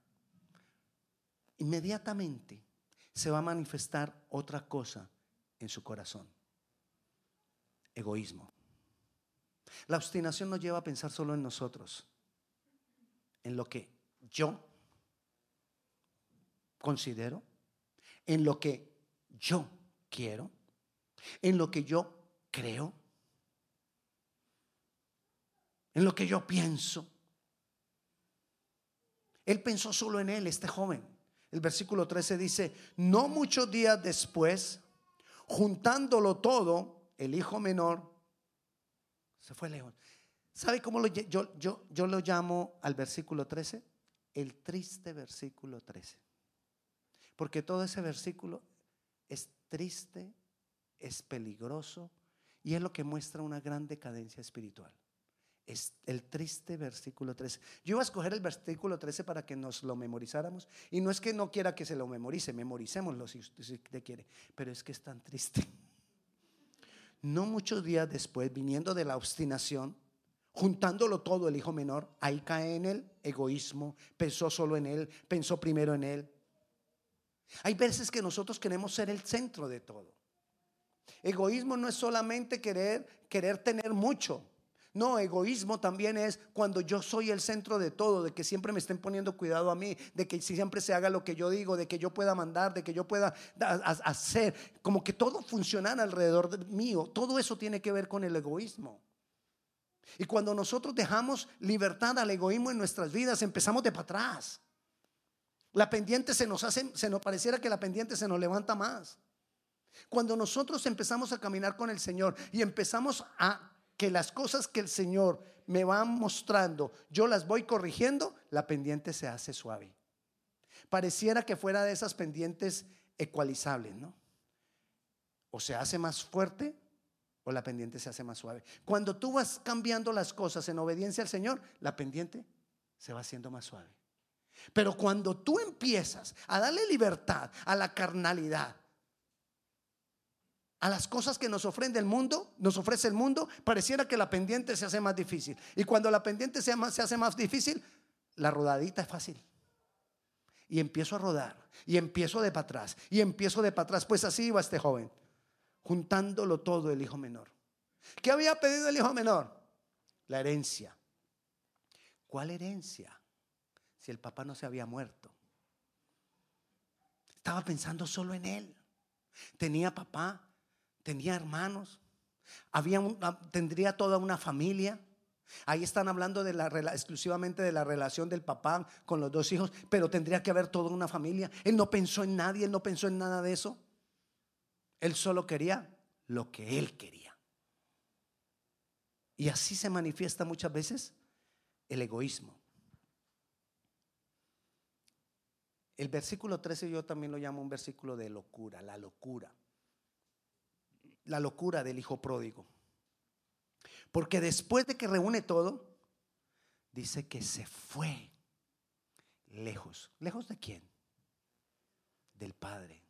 inmediatamente 1.59 2.63
se 3.13 3.31
va 3.31 3.39
a 3.39 3.43
manifestar 3.43 4.15
otra 4.31 4.67
cosa 4.67 5.11
en 5.59 5.69
su 5.69 5.83
corazón. 5.83 6.29
egoísmo. 7.95 8.53
La 9.89 9.97
obstinación 9.97 10.51
nos 10.51 10.61
lleva 10.61 10.79
a 10.79 10.85
pensar 10.85 11.11
solo 11.11 11.35
en 11.35 11.43
nosotros, 11.43 12.07
en 13.43 13.57
lo 13.57 13.65
que 13.65 13.91
yo 14.31 14.65
considero, 16.81 17.43
en 18.25 18.45
lo 18.45 18.61
que 18.61 18.89
yo 19.31 19.69
quiero, 20.09 20.51
en 21.43 21.59
lo 21.59 21.71
que 21.73 21.83
yo 21.83 22.23
creo, 22.53 22.95
en 25.99 26.05
lo 26.05 26.15
que 26.15 26.29
yo 26.29 26.47
pienso. 26.47 27.09
Él 29.45 29.61
pensó 29.65 29.93
solo 29.93 30.21
en 30.21 30.29
él, 30.29 30.47
este 30.47 30.69
joven. 30.69 31.05
El 31.51 31.61
versículo 31.61 32.07
13 32.07 32.39
dice, 32.39 32.73
no 32.97 33.27
muchos 33.27 33.69
días 33.69 34.01
después, 34.01 34.81
juntándolo 35.47 36.37
todo, 36.37 37.11
el 37.17 37.35
hijo 37.35 37.59
menor 37.59 38.01
se 39.41 39.55
fue 39.55 39.69
lejos. 39.71 39.93
¿Sabe 40.53 40.81
cómo 40.81 41.01
lo, 41.01 41.09
yo, 41.09 41.59
yo, 41.59 41.85
yo 41.91 42.07
lo 42.07 42.21
llamo 42.21 42.79
al 42.83 42.95
versículo 42.95 43.49
13? 43.49 43.83
El 44.35 44.55
triste 44.63 45.13
versículo 45.13 45.81
13. 45.81 46.17
Porque 47.35 47.63
todo 47.63 47.83
ese 47.83 48.01
versículo 48.03 48.63
es 49.29 49.49
triste, 49.69 50.33
es 51.01 51.25
peligroso 51.25 52.13
y 52.63 52.75
es 52.75 52.81
lo 52.81 52.93
que 52.93 53.03
muestra 53.03 53.43
una 53.43 53.59
gran 53.59 53.89
decadencia 53.89 54.41
espiritual. 54.41 54.93
Es 55.69 55.93
el 56.07 56.23
triste 56.23 56.79
versículo 56.79 57.37
13. 57.37 57.61
Yo 57.85 57.97
iba 57.97 58.01
a 58.01 58.03
escoger 58.03 58.33
el 58.33 58.41
versículo 58.41 58.99
13 58.99 59.23
para 59.23 59.45
que 59.45 59.55
nos 59.55 59.83
lo 59.83 59.97
memorizáramos. 59.97 60.67
Y 60.91 61.03
no 61.03 61.11
es 61.11 61.21
que 61.21 61.35
no 61.35 61.51
quiera 61.51 61.75
que 61.75 61.85
se 61.85 61.95
lo 61.95 62.07
memorice, 62.07 62.55
memoricémoslo 62.55 63.29
si 63.29 63.41
usted 63.41 64.03
quiere, 64.03 64.27
pero 64.55 64.73
es 64.73 64.83
que 64.83 64.93
es 64.93 65.01
tan 65.03 65.21
triste. 65.23 65.63
No 67.21 67.47
muchos 67.47 67.83
días 67.83 68.09
después, 68.09 68.53
viniendo 68.53 68.95
de 68.95 69.05
la 69.05 69.17
obstinación, 69.17 69.97
juntándolo 70.53 71.21
todo 71.21 71.49
el 71.49 71.57
hijo 71.57 71.73
menor, 71.73 72.09
ahí 72.21 72.43
cae 72.43 72.77
en 72.77 72.85
el 72.85 73.11
egoísmo, 73.25 73.97
pensó 74.17 74.49
solo 74.49 74.77
en 74.77 74.87
él, 74.87 75.09
pensó 75.27 75.59
primero 75.59 75.95
en 75.95 76.05
él. 76.05 76.31
Hay 77.65 77.75
veces 77.75 78.13
que 78.13 78.23
nosotros 78.23 78.61
queremos 78.61 78.95
ser 78.95 79.11
el 79.11 79.19
centro 79.23 79.67
de 79.67 79.81
todo. 79.81 80.15
Egoísmo 81.21 81.77
no 81.77 81.89
es 81.89 81.97
solamente 81.97 82.61
querer 82.61 83.05
querer 83.29 83.59
tener 83.59 83.93
mucho. 83.93 84.48
No, 84.99 85.21
egoísmo 85.21 85.79
también 85.79 86.19
es 86.19 86.41
cuando 86.53 86.81
yo 86.81 87.01
soy 87.03 87.31
el 87.31 87.41
centro 87.41 87.79
de 87.79 87.93
todo, 87.93 88.25
de 88.25 88.35
que 88.35 88.43
siempre 88.43 88.73
me 88.73 88.81
estén 88.81 88.99
poniendo 88.99 89.37
cuidado 89.37 89.71
a 89.71 89.77
mí, 89.77 89.97
de 90.13 90.27
que 90.27 90.43
siempre 90.43 90.81
se 90.81 90.93
haga 90.93 91.09
lo 91.09 91.23
que 91.23 91.37
yo 91.37 91.51
digo, 91.51 91.77
de 91.77 91.87
que 91.87 92.01
yo 92.01 92.13
pueda 92.13 92.35
mandar, 92.35 92.75
de 92.75 92.83
que 92.83 92.93
yo 92.93 93.07
pueda 93.07 93.33
hacer, 93.61 94.57
como 94.83 95.05
que 95.05 95.13
todo 95.13 95.41
funciona 95.41 95.93
alrededor 95.93 96.51
de 96.51 96.65
mío. 96.65 97.05
Todo 97.15 97.39
eso 97.39 97.57
tiene 97.57 97.81
que 97.81 97.93
ver 97.93 98.09
con 98.09 98.25
el 98.25 98.35
egoísmo. 98.35 99.01
Y 100.19 100.25
cuando 100.25 100.53
nosotros 100.53 100.97
dejamos 100.97 101.49
libertad 101.61 102.19
al 102.19 102.33
egoísmo 102.33 102.73
en 102.73 102.79
nuestras 102.79 103.13
vidas, 103.13 103.41
empezamos 103.43 103.85
de 103.85 103.93
para 103.93 104.03
atrás. 104.03 104.61
La 105.75 105.89
pendiente 105.89 106.35
se 106.35 106.45
nos 106.45 106.65
hace, 106.65 106.91
se 106.97 107.09
nos 107.09 107.21
pareciera 107.21 107.61
que 107.61 107.69
la 107.69 107.79
pendiente 107.79 108.17
se 108.17 108.27
nos 108.27 108.41
levanta 108.41 108.75
más. 108.75 109.17
Cuando 110.09 110.35
nosotros 110.35 110.85
empezamos 110.87 111.31
a 111.31 111.39
caminar 111.39 111.77
con 111.77 111.89
el 111.89 112.01
Señor 112.01 112.35
y 112.51 112.63
empezamos 112.63 113.25
a 113.39 113.78
que 113.99 114.11
las 114.11 114.33
cosas 114.33 114.67
que 114.67 114.81
el 114.81 114.89
Señor 114.89 115.43
me 115.67 115.85
va 115.85 116.05
mostrando, 116.07 116.93
yo 117.11 117.27
las 117.27 117.47
voy 117.47 117.65
corrigiendo, 117.65 118.35
la 118.49 118.67
pendiente 118.67 119.13
se 119.13 119.29
hace 119.29 119.53
suave. 119.53 119.93
Pareciera 120.89 121.43
que 121.43 121.57
fuera 121.57 121.83
de 121.83 121.93
esas 121.93 122.15
pendientes 122.15 122.87
ecualizables, 123.19 123.95
¿no? 123.97 124.15
O 125.51 125.61
se 125.61 125.75
hace 125.75 125.99
más 125.99 126.25
fuerte 126.25 126.75
o 127.45 127.53
la 127.53 127.63
pendiente 127.63 127.99
se 127.99 128.09
hace 128.09 128.23
más 128.23 128.39
suave. 128.39 128.63
Cuando 128.85 129.17
tú 129.17 129.33
vas 129.33 129.61
cambiando 129.63 130.13
las 130.13 130.33
cosas 130.33 130.69
en 130.69 130.79
obediencia 130.79 131.23
al 131.23 131.29
Señor, 131.29 131.61
la 131.81 131.97
pendiente 131.97 132.45
se 132.97 133.13
va 133.13 133.21
haciendo 133.21 133.51
más 133.51 133.65
suave. 133.65 133.89
Pero 134.73 134.97
cuando 134.97 135.37
tú 135.37 135.59
empiezas 135.59 136.35
a 136.47 136.61
darle 136.61 136.87
libertad 136.87 137.51
a 137.65 137.75
la 137.75 137.93
carnalidad, 137.93 138.77
a 140.81 140.89
las 140.89 141.09
cosas 141.09 141.39
que 141.39 141.49
nos 141.49 141.65
ofrece 141.65 141.99
el 141.99 142.05
mundo, 142.05 142.55
nos 142.59 142.77
ofrece 142.77 143.09
el 143.09 143.15
mundo, 143.15 143.49
pareciera 143.65 144.07
que 144.07 144.17
la 144.17 144.31
pendiente 144.31 144.77
se 144.77 144.87
hace 144.87 145.01
más 145.01 145.17
difícil. 145.17 145.57
Y 145.75 145.85
cuando 145.85 146.11
la 146.11 146.23
pendiente 146.23 146.63
se, 146.63 146.75
se 146.91 147.03
hace 147.03 147.17
más 147.17 147.37
difícil, 147.37 147.83
la 148.37 148.51
rodadita 148.51 149.03
es 149.03 149.09
fácil. 149.09 149.43
Y 150.69 150.81
empiezo 150.81 151.17
a 151.17 151.19
rodar, 151.19 151.57
y 151.87 151.97
empiezo 151.97 152.41
de 152.41 152.53
para 152.53 152.65
atrás, 152.65 152.97
y 153.11 153.21
empiezo 153.21 153.63
de 153.63 153.73
para 153.73 153.85
atrás. 153.85 154.07
Pues 154.07 154.23
así 154.25 154.45
iba 154.45 154.61
este 154.61 154.79
joven, 154.79 155.11
juntándolo 155.83 156.61
todo 156.61 156.93
el 156.93 157.03
hijo 157.03 157.17
menor. 157.17 157.51
¿Qué 158.23 158.31
había 158.31 158.55
pedido 158.55 158.89
el 158.89 158.97
hijo 158.97 159.13
menor? 159.13 159.59
La 160.29 160.41
herencia. 160.41 160.97
¿Cuál 162.27 162.51
herencia? 162.51 163.19
Si 163.99 164.11
el 164.11 164.19
papá 164.19 164.45
no 164.45 164.55
se 164.55 164.67
había 164.67 164.87
muerto. 164.87 165.35
Estaba 167.37 167.65
pensando 167.65 168.07
solo 168.07 168.35
en 168.35 168.45
él. 168.45 168.77
Tenía 169.57 169.95
papá, 169.95 170.48
tenía 171.03 171.35
hermanos, 171.35 172.01
había 172.71 173.01
ah, 173.23 173.39
tendría 173.51 173.97
toda 173.97 174.19
una 174.19 174.37
familia. 174.37 175.01
Ahí 175.65 175.83
están 175.83 176.09
hablando 176.09 176.47
exclusivamente 176.47 177.63
de 177.63 177.73
la 177.73 177.85
relación 177.85 178.29
del 178.29 178.43
papá 178.43 178.87
con 179.07 179.21
los 179.21 179.33
dos 179.33 179.51
hijos, 179.53 179.73
pero 179.89 180.11
tendría 180.11 180.43
que 180.43 180.51
haber 180.51 180.67
toda 180.69 180.91
una 180.91 181.09
familia. 181.09 181.51
Él 181.65 181.77
no 181.77 181.89
pensó 181.89 182.23
en 182.23 182.37
nadie, 182.37 182.67
él 182.67 182.71
no 182.71 182.83
pensó 182.83 183.09
en 183.09 183.19
nada 183.19 183.41
de 183.41 183.53
eso. 183.53 183.79
Él 185.01 185.15
solo 185.15 185.47
quería 185.47 185.89
lo 186.27 186.51
que 186.51 186.79
él 186.79 186.97
quería. 186.99 187.37
Y 189.37 189.49
así 189.49 189.75
se 189.75 189.89
manifiesta 189.89 190.45
muchas 190.45 190.73
veces 190.73 191.15
el 191.89 192.03
egoísmo. 192.03 192.55
El 195.97 196.09
versículo 196.09 196.61
13 196.61 196.91
yo 196.91 197.05
también 197.05 197.33
lo 197.33 197.39
llamo 197.39 197.63
un 197.63 197.69
versículo 197.69 198.17
de 198.17 198.29
locura, 198.29 198.83
la 198.83 198.99
locura 198.99 199.55
la 201.29 201.41
locura 201.41 201.85
del 201.85 201.99
hijo 201.99 202.21
pródigo. 202.21 202.67
Porque 204.11 204.41
después 204.41 204.87
de 204.87 204.97
que 204.97 205.07
reúne 205.07 205.43
todo, 205.43 205.87
dice 206.93 207.29
que 207.29 207.43
se 207.43 207.67
fue 207.67 208.31
lejos. 209.51 210.11
¿Lejos 210.19 210.49
de 210.49 210.59
quién? 210.59 210.83
Del 212.35 212.55
Padre. 212.55 213.03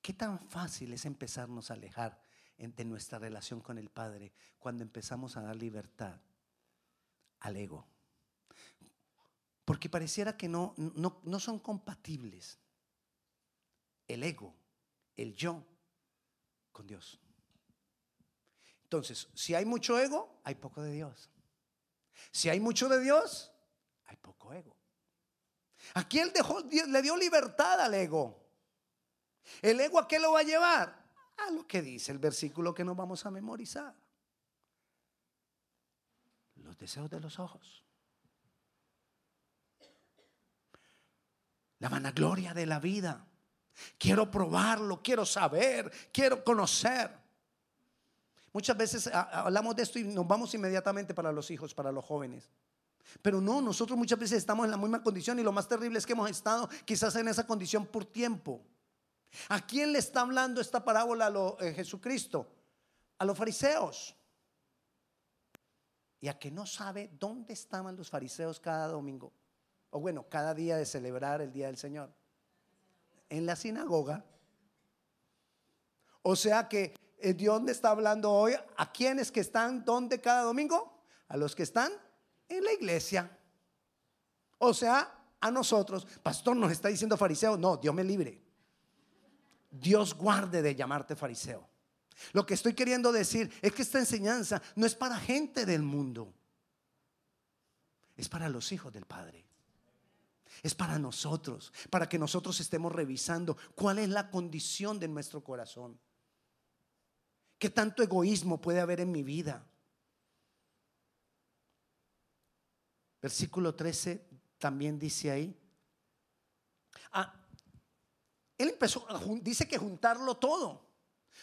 ¿Qué 0.00 0.12
tan 0.12 0.38
fácil 0.48 0.92
es 0.92 1.04
empezarnos 1.04 1.70
a 1.70 1.74
alejar 1.74 2.20
de 2.56 2.84
nuestra 2.84 3.18
relación 3.18 3.60
con 3.60 3.76
el 3.78 3.90
Padre 3.90 4.32
cuando 4.58 4.82
empezamos 4.82 5.36
a 5.36 5.42
dar 5.42 5.56
libertad 5.56 6.20
al 7.40 7.56
ego? 7.56 7.86
Porque 9.64 9.90
pareciera 9.90 10.36
que 10.36 10.48
no, 10.48 10.74
no, 10.76 11.20
no 11.24 11.40
son 11.40 11.58
compatibles. 11.58 12.58
El 14.06 14.22
ego, 14.22 14.54
el 15.16 15.34
yo 15.34 15.66
Dios. 16.86 17.20
Entonces, 18.84 19.28
si 19.34 19.54
hay 19.54 19.64
mucho 19.64 19.98
ego, 19.98 20.40
hay 20.44 20.54
poco 20.54 20.82
de 20.82 20.92
Dios. 20.92 21.30
Si 22.32 22.48
hay 22.48 22.60
mucho 22.60 22.88
de 22.88 23.00
Dios, 23.00 23.52
hay 24.06 24.16
poco 24.16 24.52
ego. 24.52 24.76
Aquí 25.94 26.18
él 26.18 26.32
dejó, 26.32 26.60
le 26.60 27.02
dio 27.02 27.16
libertad 27.16 27.80
al 27.80 27.94
ego. 27.94 28.48
¿El 29.62 29.80
ego 29.80 29.98
a 29.98 30.08
qué 30.08 30.18
lo 30.18 30.32
va 30.32 30.40
a 30.40 30.44
llevar? 30.44 31.12
A 31.36 31.50
lo 31.50 31.66
que 31.66 31.82
dice 31.82 32.12
el 32.12 32.18
versículo 32.18 32.74
que 32.74 32.84
nos 32.84 32.96
vamos 32.96 33.24
a 33.26 33.30
memorizar. 33.30 33.94
Los 36.56 36.76
deseos 36.78 37.08
de 37.10 37.20
los 37.20 37.38
ojos. 37.38 37.84
La 41.78 41.88
vanagloria 41.88 42.54
de 42.54 42.66
la 42.66 42.80
vida. 42.80 43.27
Quiero 43.98 44.30
probarlo, 44.30 45.02
quiero 45.02 45.24
saber, 45.24 45.90
quiero 46.12 46.42
conocer. 46.42 47.10
Muchas 48.52 48.76
veces 48.76 49.06
hablamos 49.12 49.76
de 49.76 49.82
esto 49.82 49.98
y 49.98 50.04
nos 50.04 50.26
vamos 50.26 50.54
inmediatamente 50.54 51.14
para 51.14 51.30
los 51.32 51.50
hijos, 51.50 51.74
para 51.74 51.92
los 51.92 52.04
jóvenes. 52.04 52.50
Pero 53.22 53.40
no, 53.40 53.60
nosotros 53.60 53.98
muchas 53.98 54.18
veces 54.18 54.38
estamos 54.38 54.64
en 54.64 54.70
la 54.70 54.76
misma 54.76 55.02
condición 55.02 55.38
y 55.38 55.42
lo 55.42 55.52
más 55.52 55.68
terrible 55.68 55.98
es 55.98 56.06
que 56.06 56.12
hemos 56.12 56.28
estado 56.30 56.68
quizás 56.84 57.14
en 57.16 57.28
esa 57.28 57.46
condición 57.46 57.86
por 57.86 58.04
tiempo. 58.04 58.60
¿A 59.48 59.64
quién 59.64 59.92
le 59.92 59.98
está 59.98 60.22
hablando 60.22 60.60
esta 60.60 60.84
parábola 60.84 61.26
a 61.26 61.64
eh, 61.64 61.74
Jesucristo? 61.74 62.50
A 63.18 63.24
los 63.24 63.36
fariseos. 63.36 64.14
Y 66.20 66.28
a 66.28 66.38
que 66.38 66.50
no 66.50 66.66
sabe 66.66 67.10
dónde 67.18 67.52
estaban 67.52 67.96
los 67.96 68.10
fariseos 68.10 68.58
cada 68.58 68.88
domingo. 68.88 69.32
O 69.90 70.00
bueno, 70.00 70.26
cada 70.28 70.54
día 70.54 70.76
de 70.76 70.84
celebrar 70.84 71.40
el 71.40 71.52
día 71.52 71.66
del 71.66 71.76
Señor 71.76 72.12
en 73.28 73.46
la 73.46 73.56
sinagoga. 73.56 74.24
O 76.22 76.36
sea 76.36 76.68
que 76.68 76.94
eh, 77.18 77.34
Dios 77.34 77.62
le 77.62 77.72
está 77.72 77.90
hablando 77.90 78.30
hoy 78.30 78.54
a 78.76 78.92
quienes 78.92 79.32
que 79.32 79.40
están 79.40 79.84
donde 79.84 80.20
cada 80.20 80.42
domingo, 80.42 81.02
a 81.28 81.36
los 81.36 81.54
que 81.54 81.62
están 81.62 81.92
en 82.48 82.64
la 82.64 82.72
iglesia. 82.72 83.30
O 84.58 84.74
sea, 84.74 85.14
a 85.40 85.50
nosotros, 85.50 86.06
pastor 86.22 86.56
nos 86.56 86.72
está 86.72 86.88
diciendo 86.88 87.16
fariseo, 87.16 87.56
no, 87.56 87.76
Dios 87.76 87.94
me 87.94 88.04
libre. 88.04 88.42
Dios 89.70 90.14
guarde 90.14 90.62
de 90.62 90.74
llamarte 90.74 91.14
fariseo. 91.14 91.68
Lo 92.32 92.44
que 92.44 92.54
estoy 92.54 92.74
queriendo 92.74 93.12
decir 93.12 93.52
es 93.62 93.72
que 93.72 93.82
esta 93.82 93.98
enseñanza 93.98 94.60
no 94.74 94.86
es 94.86 94.94
para 94.94 95.16
gente 95.18 95.64
del 95.64 95.82
mundo, 95.82 96.34
es 98.16 98.28
para 98.28 98.48
los 98.48 98.72
hijos 98.72 98.92
del 98.92 99.04
Padre. 99.04 99.47
Es 100.62 100.74
para 100.74 100.98
nosotros, 100.98 101.72
para 101.90 102.08
que 102.08 102.18
nosotros 102.18 102.58
estemos 102.60 102.92
revisando 102.92 103.56
cuál 103.74 103.98
es 103.98 104.08
la 104.08 104.30
condición 104.30 104.98
de 104.98 105.08
nuestro 105.08 105.42
corazón. 105.42 105.98
¿Qué 107.58 107.70
tanto 107.70 108.02
egoísmo 108.02 108.60
puede 108.60 108.80
haber 108.80 109.00
en 109.00 109.10
mi 109.10 109.22
vida? 109.22 109.66
Versículo 113.20 113.74
13 113.74 114.24
también 114.58 114.98
dice 114.98 115.30
ahí. 115.30 115.60
Ah, 117.12 117.34
él 118.56 118.70
empezó, 118.70 119.06
dice 119.40 119.66
que 119.66 119.78
juntarlo 119.78 120.36
todo. 120.36 120.86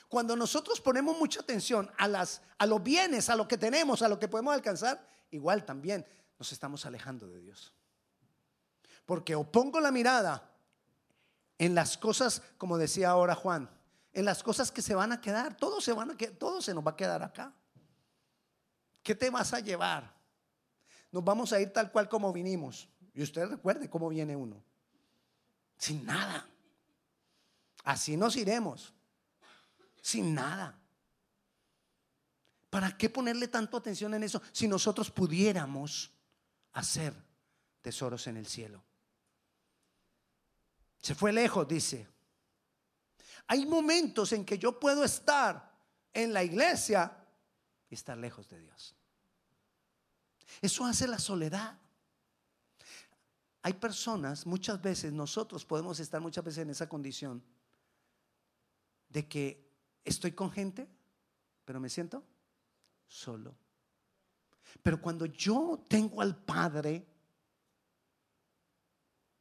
Cuando 0.08 0.36
nosotros 0.36 0.80
ponemos 0.82 1.18
mucha 1.18 1.42
atención 1.42 1.90
a, 1.98 2.08
las, 2.08 2.42
a 2.58 2.66
los 2.66 2.82
bienes, 2.84 3.30
a 3.30 3.36
lo 3.36 3.48
que 3.48 3.58
tenemos, 3.58 4.02
a 4.02 4.08
lo 4.08 4.20
que 4.20 4.28
podemos 4.28 4.54
alcanzar, 4.54 5.06
igual 5.32 5.66
también 5.66 6.06
nos 6.38 6.52
estamos 6.52 6.86
alejando 6.86 7.28
de 7.28 7.40
Dios. 7.40 7.74
Porque 9.06 9.36
o 9.36 9.44
pongo 9.44 9.80
la 9.80 9.92
mirada 9.92 10.52
en 11.58 11.76
las 11.76 11.98
cosas, 11.98 12.42
como 12.58 12.78
decía 12.78 13.10
ahora 13.10 13.36
Juan, 13.36 13.70
en 14.14 14.26
las 14.26 14.44
cosas 14.44 14.72
que 14.72 14.82
se 14.82 14.96
van 14.96 15.12
a 15.12 15.22
quedar, 15.22 15.56
todo 15.58 15.82
se, 15.82 15.94
van 15.94 16.12
a, 16.12 16.18
todo 16.38 16.62
se 16.62 16.74
nos 16.74 16.86
va 16.86 16.92
a 16.92 16.96
quedar 16.96 17.22
acá. 17.22 17.54
¿Qué 19.04 19.14
te 19.14 19.30
vas 19.30 19.54
a 19.54 19.60
llevar? 19.60 20.14
Nos 21.12 21.24
vamos 21.24 21.54
a 21.54 21.60
ir 21.60 21.72
tal 21.72 21.92
cual 21.92 22.10
como 22.10 22.34
vinimos. 22.34 22.90
Y 23.14 23.22
usted 23.22 23.48
recuerde 23.48 23.90
cómo 23.90 24.10
viene 24.10 24.36
uno. 24.36 24.62
Sin 25.78 26.06
nada. 26.06 26.48
Así 27.84 28.18
nos 28.18 28.36
iremos 28.36 28.96
sin 30.06 30.36
nada. 30.36 30.78
¿Para 32.70 32.96
qué 32.96 33.10
ponerle 33.10 33.48
tanto 33.48 33.76
atención 33.76 34.14
en 34.14 34.22
eso 34.22 34.40
si 34.52 34.68
nosotros 34.68 35.10
pudiéramos 35.10 36.12
hacer 36.74 37.12
tesoros 37.82 38.28
en 38.28 38.38
el 38.38 38.46
cielo? 38.46 38.84
Se 41.06 41.14
fue 41.14 41.32
lejos, 41.32 41.68
dice. 41.68 42.08
Hay 43.46 43.68
momentos 43.68 44.32
en 44.32 44.44
que 44.44 44.58
yo 44.58 44.80
puedo 44.80 45.04
estar 45.04 45.72
en 46.12 46.34
la 46.34 46.44
iglesia 46.44 47.16
y 47.92 47.94
estar 47.94 48.18
lejos 48.18 48.50
de 48.50 48.60
Dios. 48.60 48.96
Eso 50.64 50.84
hace 50.84 51.08
la 51.08 51.20
soledad. 51.20 51.78
Hay 53.62 53.74
personas, 53.74 54.48
muchas 54.48 54.82
veces 54.82 55.14
nosotros 55.14 55.64
podemos 55.64 56.00
estar 56.00 56.20
muchas 56.20 56.44
veces 56.44 56.64
en 56.64 56.72
esa 56.72 56.90
condición 56.90 57.44
de 59.10 59.28
que 59.28 59.64
Estoy 60.04 60.32
con 60.34 60.52
gente, 60.52 60.88
pero 61.66 61.80
me 61.80 61.90
siento 61.90 62.24
solo. 63.08 63.56
Pero 64.84 65.00
cuando 65.00 65.26
yo 65.26 65.84
tengo 65.88 66.22
al 66.22 66.36
Padre, 66.36 67.08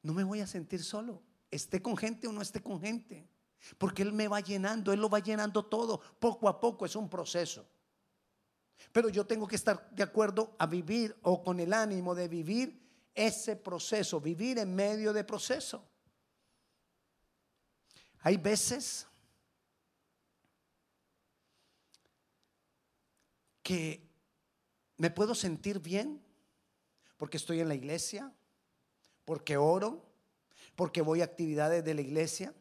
no 0.02 0.14
me 0.14 0.25
voy 0.25 0.40
a 0.40 0.47
sentir 0.47 0.83
solo. 0.83 1.23
Esté 1.54 1.80
con 1.80 1.96
gente 1.96 2.26
o 2.26 2.32
no 2.32 2.42
esté 2.42 2.61
con 2.61 2.80
gente. 2.80 3.28
Porque 3.78 4.02
Él 4.02 4.12
me 4.12 4.26
va 4.26 4.40
llenando, 4.40 4.92
Él 4.92 5.00
lo 5.00 5.08
va 5.08 5.20
llenando 5.20 5.64
todo. 5.64 6.00
Poco 6.18 6.49
a 6.49 6.61
poco 6.61 6.84
es 6.84 6.96
un 6.96 7.08
proceso. 7.08 7.64
Pero 8.90 9.08
yo 9.08 9.25
tengo 9.25 9.46
que 9.46 9.54
estar 9.54 9.88
de 9.90 10.02
acuerdo 10.02 10.56
a 10.58 10.66
vivir 10.66 11.16
o 11.23 11.44
con 11.44 11.61
el 11.61 11.73
ánimo 11.73 12.12
de 12.14 12.26
vivir 12.26 12.82
ese 13.14 13.54
proceso, 13.54 14.20
vivir 14.20 14.58
en 14.58 14.75
medio 14.75 15.12
de 15.12 15.23
proceso. 15.23 15.88
Hay 18.23 18.37
veces 18.37 19.06
que 23.62 24.11
me 24.96 25.11
puedo 25.11 25.37
sentir 25.37 25.78
bien 25.78 26.20
porque 27.16 27.37
estoy 27.37 27.61
en 27.61 27.68
la 27.68 27.76
iglesia, 27.76 28.32
porque 29.25 29.56
oro, 29.56 30.13
porque 30.76 31.02
voy 31.02 31.20
a 31.20 31.24
actividades 31.24 31.84
de 31.84 31.94
la 31.94 32.00
iglesia. 32.00 32.54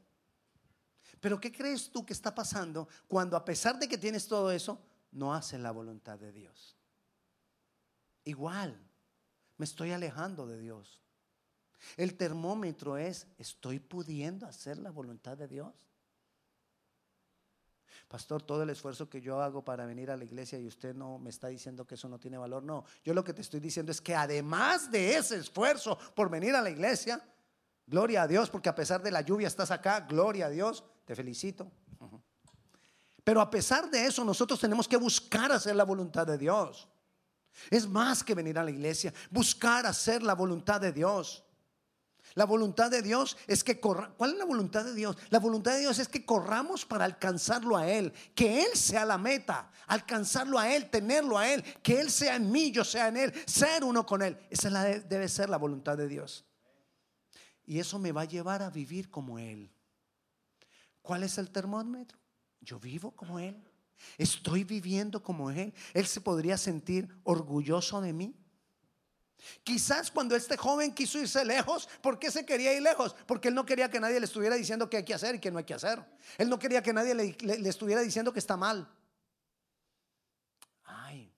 Pero 1.19 1.39
¿qué 1.39 1.51
crees 1.51 1.89
tú 1.91 2.05
que 2.05 2.13
está 2.13 2.33
pasando 2.33 2.87
cuando 3.07 3.37
a 3.37 3.45
pesar 3.45 3.79
de 3.79 3.87
que 3.87 3.97
tienes 3.97 4.27
todo 4.27 4.51
eso, 4.51 4.81
no 5.11 5.33
haces 5.33 5.59
la 5.59 5.71
voluntad 5.71 6.19
de 6.19 6.31
Dios? 6.31 6.77
Igual, 8.25 8.79
me 9.57 9.65
estoy 9.65 9.91
alejando 9.91 10.47
de 10.47 10.59
Dios. 10.59 11.01
El 11.97 12.15
termómetro 12.15 12.97
es, 12.97 13.27
¿estoy 13.37 13.79
pudiendo 13.79 14.45
hacer 14.45 14.77
la 14.77 14.91
voluntad 14.91 15.37
de 15.37 15.47
Dios? 15.47 15.73
pastor, 18.13 18.43
todo 18.43 18.61
el 18.61 18.69
esfuerzo 18.69 19.09
que 19.09 19.21
yo 19.21 19.41
hago 19.41 19.65
para 19.65 19.87
venir 19.87 20.11
a 20.11 20.15
la 20.15 20.23
iglesia 20.23 20.59
y 20.59 20.67
usted 20.67 20.93
no 20.93 21.17
me 21.17 21.31
está 21.31 21.47
diciendo 21.47 21.83
que 21.87 21.95
eso 21.95 22.07
no 22.07 22.19
tiene 22.19 22.37
valor. 22.37 22.61
No, 22.61 22.85
yo 23.03 23.11
lo 23.11 23.23
que 23.23 23.33
te 23.33 23.41
estoy 23.41 23.59
diciendo 23.59 23.91
es 23.91 24.01
que 24.01 24.13
además 24.13 24.91
de 24.91 25.15
ese 25.15 25.37
esfuerzo 25.37 25.97
por 26.13 26.29
venir 26.29 26.53
a 26.53 26.61
la 26.61 26.69
iglesia, 26.69 27.19
gloria 27.87 28.23
a 28.23 28.27
Dios, 28.27 28.49
porque 28.49 28.69
a 28.69 28.75
pesar 28.75 29.01
de 29.01 29.11
la 29.11 29.21
lluvia 29.21 29.47
estás 29.47 29.71
acá, 29.71 30.01
gloria 30.01 30.47
a 30.47 30.49
Dios, 30.49 30.83
te 31.05 31.15
felicito. 31.15 31.71
Pero 33.23 33.39
a 33.39 33.49
pesar 33.49 33.89
de 33.89 34.05
eso, 34.05 34.25
nosotros 34.25 34.59
tenemos 34.59 34.87
que 34.87 34.97
buscar 34.97 35.51
hacer 35.51 35.75
la 35.75 35.85
voluntad 35.85 36.27
de 36.27 36.37
Dios. 36.37 36.89
Es 37.69 37.87
más 37.87 38.23
que 38.23 38.35
venir 38.35 38.57
a 38.57 38.63
la 38.63 38.71
iglesia, 38.71 39.13
buscar 39.29 39.85
hacer 39.85 40.23
la 40.23 40.33
voluntad 40.33 40.81
de 40.81 40.91
Dios. 40.91 41.43
La 42.35 42.45
voluntad 42.45 42.89
de 42.89 43.01
Dios 43.01 43.37
es 43.47 43.63
que 43.63 43.79
corra. 43.79 44.11
¿Cuál 44.17 44.31
es 44.31 44.37
la 44.37 44.45
voluntad 44.45 44.83
de 44.83 44.95
Dios? 44.95 45.15
La 45.29 45.39
voluntad 45.39 45.73
de 45.73 45.81
Dios 45.81 45.99
es 45.99 46.07
que 46.07 46.25
corramos 46.25 46.85
para 46.85 47.05
alcanzarlo 47.05 47.77
a 47.77 47.87
Él. 47.87 48.11
Que 48.33 48.63
Él 48.63 48.75
sea 48.75 49.05
la 49.05 49.17
meta. 49.17 49.69
Alcanzarlo 49.87 50.57
a 50.57 50.73
Él, 50.73 50.89
tenerlo 50.89 51.37
a 51.37 51.47
Él. 51.47 51.63
Que 51.83 51.99
Él 51.99 52.09
sea 52.09 52.35
en 52.35 52.51
mí, 52.51 52.71
yo 52.71 52.83
sea 52.83 53.09
en 53.09 53.17
Él. 53.17 53.33
Ser 53.45 53.83
uno 53.83 54.05
con 54.05 54.21
Él. 54.21 54.37
Esa 54.49 54.69
debe 54.83 55.29
ser 55.29 55.49
la 55.49 55.57
voluntad 55.57 55.95
de 55.95 56.07
Dios. 56.07 56.45
Y 57.65 57.79
eso 57.79 57.99
me 57.99 58.11
va 58.11 58.21
a 58.21 58.25
llevar 58.25 58.61
a 58.61 58.69
vivir 58.69 59.09
como 59.09 59.39
Él. 59.39 59.71
¿Cuál 61.01 61.23
es 61.23 61.37
el 61.37 61.49
termómetro? 61.49 62.17
Yo 62.61 62.79
vivo 62.79 63.11
como 63.11 63.39
Él. 63.39 63.61
Estoy 64.17 64.63
viviendo 64.63 65.21
como 65.21 65.51
Él. 65.51 65.73
Él 65.93 66.05
se 66.05 66.21
podría 66.21 66.57
sentir 66.57 67.09
orgulloso 67.23 68.01
de 68.01 68.13
mí. 68.13 68.35
Quizás 69.63 70.09
cuando 70.09 70.35
este 70.35 70.57
joven 70.57 70.93
quiso 70.93 71.19
irse 71.19 71.43
lejos, 71.43 71.87
¿por 72.01 72.17
qué 72.17 72.31
se 72.31 72.45
quería 72.45 72.73
ir 72.73 72.81
lejos? 72.81 73.15
Porque 73.25 73.49
él 73.49 73.55
no 73.55 73.65
quería 73.65 73.89
que 73.89 73.99
nadie 73.99 74.19
le 74.19 74.25
estuviera 74.25 74.55
diciendo 74.55 74.89
qué 74.89 74.97
hay 74.97 75.05
que 75.05 75.13
hacer 75.13 75.35
y 75.35 75.39
qué 75.39 75.51
no 75.51 75.57
hay 75.57 75.65
que 75.65 75.73
hacer. 75.73 76.03
Él 76.37 76.49
no 76.49 76.59
quería 76.59 76.81
que 76.81 76.93
nadie 76.93 77.13
le, 77.13 77.69
estuviera 77.69 78.01
diciendo 78.01 78.31
que 78.31 78.39
está 78.39 78.55
mal. 78.55 78.89
Ay, 80.83 81.33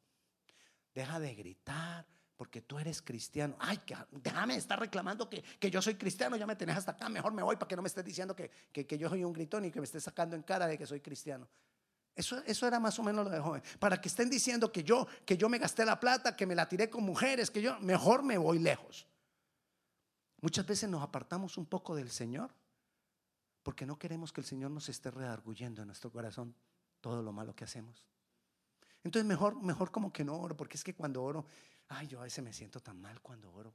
deja 0.93 1.19
de 1.19 1.33
gritar 1.33 2.05
porque 2.36 2.62
tú 2.62 2.78
eres 2.78 3.02
cristiano. 3.02 3.56
Ay, 3.60 3.80
déjame 4.12 4.56
estar 4.56 4.80
reclamando 4.80 5.30
que, 5.30 5.43
yo 5.71 5.82
soy 5.82 5.95
cristiano, 5.95 6.36
ya 6.36 6.45
me 6.45 6.56
tenés 6.56 6.78
hasta 6.78 6.91
acá, 6.91 7.10
mejor 7.10 7.34
me 7.34 7.43
voy 7.43 7.56
para 7.56 7.67
que 7.67 7.76
no 7.76 7.82
me 7.82 7.88
estés 7.88 8.04
diciendo 8.04 8.36
que, 8.36 8.50
que 8.71 8.98
yo 8.98 9.10
soy 9.10 9.24
un 9.24 9.34
gritón 9.34 9.65
y 9.65 9.71
que 9.71 9.80
me 9.80 9.86
estés 9.86 10.04
sacando 10.04 10.36
en 10.36 10.43
cara 10.43 10.67
de 10.67 10.78
que 10.78 10.86
soy 10.86 11.02
cristiano. 11.02 11.48
Eso, 12.15 12.41
eso, 12.45 12.65
era 12.65 12.80
más 12.80 12.98
o 12.98 13.04
menos 13.04 13.26
lo 13.26 13.32
de 13.32 13.39
joven. 13.39 13.62
Para 13.78 14.00
que 14.00 14.08
estén 14.08 14.30
diciendo 14.30 14.71
que 14.71 14.84
yo, 14.84 15.06
que 15.26 15.36
yo 15.36 15.50
me 15.50 15.58
gasté 15.58 15.84
la 15.84 16.00
plata, 16.00 16.36
que 16.36 16.45
me 16.45 16.56
la 16.56 16.67
tiré 16.67 16.89
con 16.89 17.04
mujeres, 17.04 17.52
que 17.52 17.62
yo 17.62 17.78
mejor 17.82 18.24
me 18.24 18.38
voy 18.38 18.60
lejos. 18.60 19.06
Muchas 20.39 20.65
veces 20.65 20.89
nos 20.89 21.02
apartamos 21.02 21.58
un 21.58 21.65
poco 21.65 21.95
del 21.95 22.10
Señor 22.10 22.52
porque 23.63 23.86
no 23.86 23.98
queremos 23.98 24.32
que 24.32 24.41
el 24.41 24.45
Señor 24.45 24.71
nos 24.71 24.89
esté 24.89 25.10
redarguyendo 25.10 25.82
en 25.82 25.88
nuestro 25.88 26.12
corazón 26.12 26.56
todo 27.02 27.21
lo 27.21 27.34
malo 27.34 27.56
que 27.56 27.63
hacemos. 27.63 28.08
Entonces 29.04 29.26
mejor, 29.28 29.62
mejor 29.62 29.91
como 29.91 30.13
que 30.13 30.24
no 30.24 30.38
oro, 30.38 30.56
porque 30.56 30.78
es 30.78 30.84
que 30.84 30.93
cuando 30.93 31.24
oro, 31.24 31.45
ay, 31.89 32.08
yo 32.08 32.19
a 32.19 32.24
veces 32.24 32.43
me 32.43 32.54
siento 32.54 32.80
tan 32.80 33.00
mal 33.00 33.21
cuando 33.21 33.52
oro. 33.52 33.74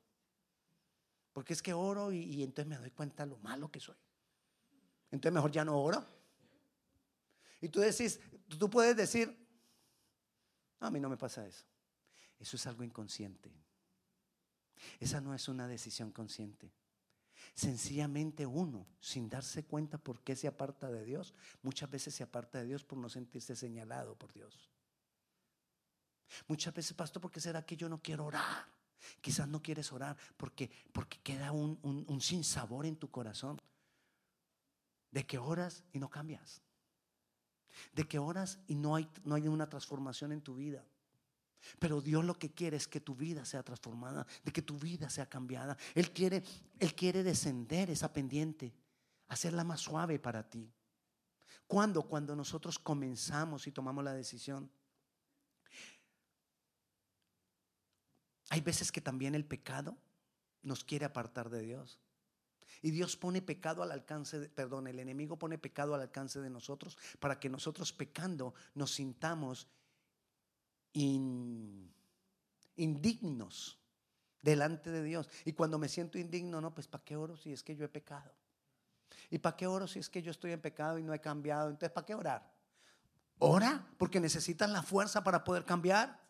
Porque 1.33 1.53
es 1.53 1.63
que 1.63 1.73
oro 1.73 2.13
y, 2.13 2.43
entonces 2.43 2.69
me 2.69 2.77
doy 2.77 2.91
cuenta 2.91 3.25
lo 3.25 3.39
malo 3.39 3.71
que 3.71 3.81
soy. 3.81 3.97
Entonces 5.11 5.33
mejor 5.33 5.51
ya 5.51 5.65
no 5.65 5.79
oro. 5.81 6.05
Y 7.61 7.69
tú 7.69 7.81
decís, 7.81 8.21
tú 8.59 8.71
puedes 8.71 8.97
decir, 8.97 9.37
a 10.81 10.91
mí 10.91 10.99
no 10.99 11.09
me 11.09 11.17
pasa 11.17 11.47
eso. 11.47 11.65
Eso 12.39 12.57
es 12.57 12.67
algo 12.67 12.83
inconsciente. 12.83 13.53
Esa 14.99 15.21
no 15.21 15.35
es 15.35 15.47
una 15.49 15.69
decisión 15.69 16.11
consciente. 16.11 16.73
Sencillamente 17.55 18.47
uno, 18.47 18.87
sin 19.01 19.29
darse 19.29 19.65
cuenta 19.65 19.99
por 19.99 20.23
qué 20.23 20.37
se 20.37 20.49
aparta 20.49 20.91
de 20.91 21.05
Dios, 21.05 21.35
muchas 21.63 21.91
veces 21.91 22.15
se 22.15 22.23
aparta 22.23 22.59
de 22.59 22.67
Dios 22.67 22.85
por 22.85 22.99
no 22.99 23.09
sentirse 23.09 23.55
señalado 23.57 24.17
por 24.17 24.33
Dios. 24.33 24.70
Muchas 26.47 26.75
veces, 26.75 26.95
pastor, 26.95 27.21
¿por 27.23 27.31
qué 27.31 27.41
será 27.41 27.65
que 27.65 27.77
yo 27.77 27.89
no 27.89 28.01
quiero 28.01 28.27
orar? 28.27 28.67
Quizás 29.21 29.49
no 29.49 29.63
quieres 29.63 29.93
orar 29.93 30.17
porque, 30.37 30.71
porque 30.93 31.19
queda 31.23 31.53
un, 31.53 31.79
un, 31.83 32.05
un 32.07 32.21
sinsabor 32.21 32.87
en 32.87 32.97
tu 32.97 33.11
corazón 33.11 33.59
de 35.11 35.27
que 35.27 35.39
oras 35.39 35.85
y 35.93 35.99
no 35.99 36.11
cambias 36.11 36.63
de 37.93 38.07
que 38.07 38.19
oras 38.19 38.59
y 38.67 38.75
no 38.75 38.97
hay, 38.97 39.09
no 39.25 39.35
hay 39.35 39.49
una 39.49 39.69
transformación 39.69 40.33
en 40.33 40.43
tu 40.43 40.55
vida. 40.55 40.85
Pero 41.79 42.01
Dios 42.01 42.25
lo 42.25 42.39
que 42.39 42.53
quiere 42.53 42.77
es 42.77 42.89
que 42.89 43.01
tu 43.01 43.15
vida 43.15 43.45
sea 43.45 43.63
transformada, 43.63 44.27
de 44.45 44.53
que 44.53 44.63
tu 44.63 44.79
vida 44.79 45.11
sea 45.11 45.29
cambiada. 45.29 45.77
Él 45.95 46.11
quiere, 46.13 46.43
Él 46.79 46.95
quiere 46.95 47.23
descender 47.23 47.91
esa 47.91 48.13
pendiente, 48.13 48.75
hacerla 49.29 49.63
más 49.65 49.81
suave 49.81 50.19
para 50.19 50.49
ti. 50.49 50.73
¿Cuándo? 51.67 52.03
Cuando 52.03 52.35
nosotros 52.35 52.79
comenzamos 52.79 53.67
y 53.67 53.73
tomamos 53.73 54.03
la 54.03 54.15
decisión. 54.15 54.71
Hay 58.51 58.61
veces 58.61 58.93
que 58.93 59.01
también 59.01 59.35
el 59.35 59.47
pecado 59.47 59.97
nos 60.63 60.85
quiere 60.85 61.07
apartar 61.07 61.49
de 61.49 61.63
Dios. 61.63 61.99
Y 62.83 62.91
Dios 62.91 63.17
pone 63.17 63.41
pecado 63.43 63.83
al 63.83 63.93
alcance, 63.93 64.39
de, 64.39 64.49
perdón, 64.49 64.87
el 64.87 64.99
enemigo 64.99 65.39
pone 65.39 65.57
pecado 65.57 65.95
al 65.95 66.03
alcance 66.03 66.41
de 66.41 66.51
nosotros 66.51 66.99
para 67.19 67.41
que 67.41 67.49
nosotros 67.49 67.93
pecando 67.93 68.55
nos 68.75 68.93
sintamos 68.93 69.69
indignos 72.77 73.79
delante 74.43 74.91
de 74.91 75.03
Dios. 75.03 75.29
Y 75.45 75.53
cuando 75.53 75.79
me 75.79 75.89
siento 75.89 76.19
indigno, 76.19 76.61
no, 76.61 76.75
pues 76.75 76.89
¿para 76.89 77.05
qué 77.05 77.17
oro 77.17 77.37
si 77.37 77.53
es 77.53 77.63
que 77.63 77.77
yo 77.77 77.85
he 77.85 77.89
pecado? 77.89 78.35
¿Y 79.31 79.39
para 79.39 79.57
qué 79.57 79.67
oro 79.67 79.87
si 79.87 79.99
es 80.01 80.09
que 80.09 80.23
yo 80.23 80.31
estoy 80.31 80.53
en 80.53 80.61
pecado 80.61 80.99
y 80.99 81.03
no 81.03 81.15
he 81.15 81.21
cambiado? 81.21 81.71
Entonces, 81.71 81.93
¿para 81.93 82.07
qué 82.07 82.15
orar? 82.15 82.53
Ora 83.39 83.87
porque 83.97 84.19
necesitas 84.21 84.69
la 84.71 84.83
fuerza 84.83 85.23
para 85.23 85.45
poder 85.45 85.65
cambiar. 85.65 86.21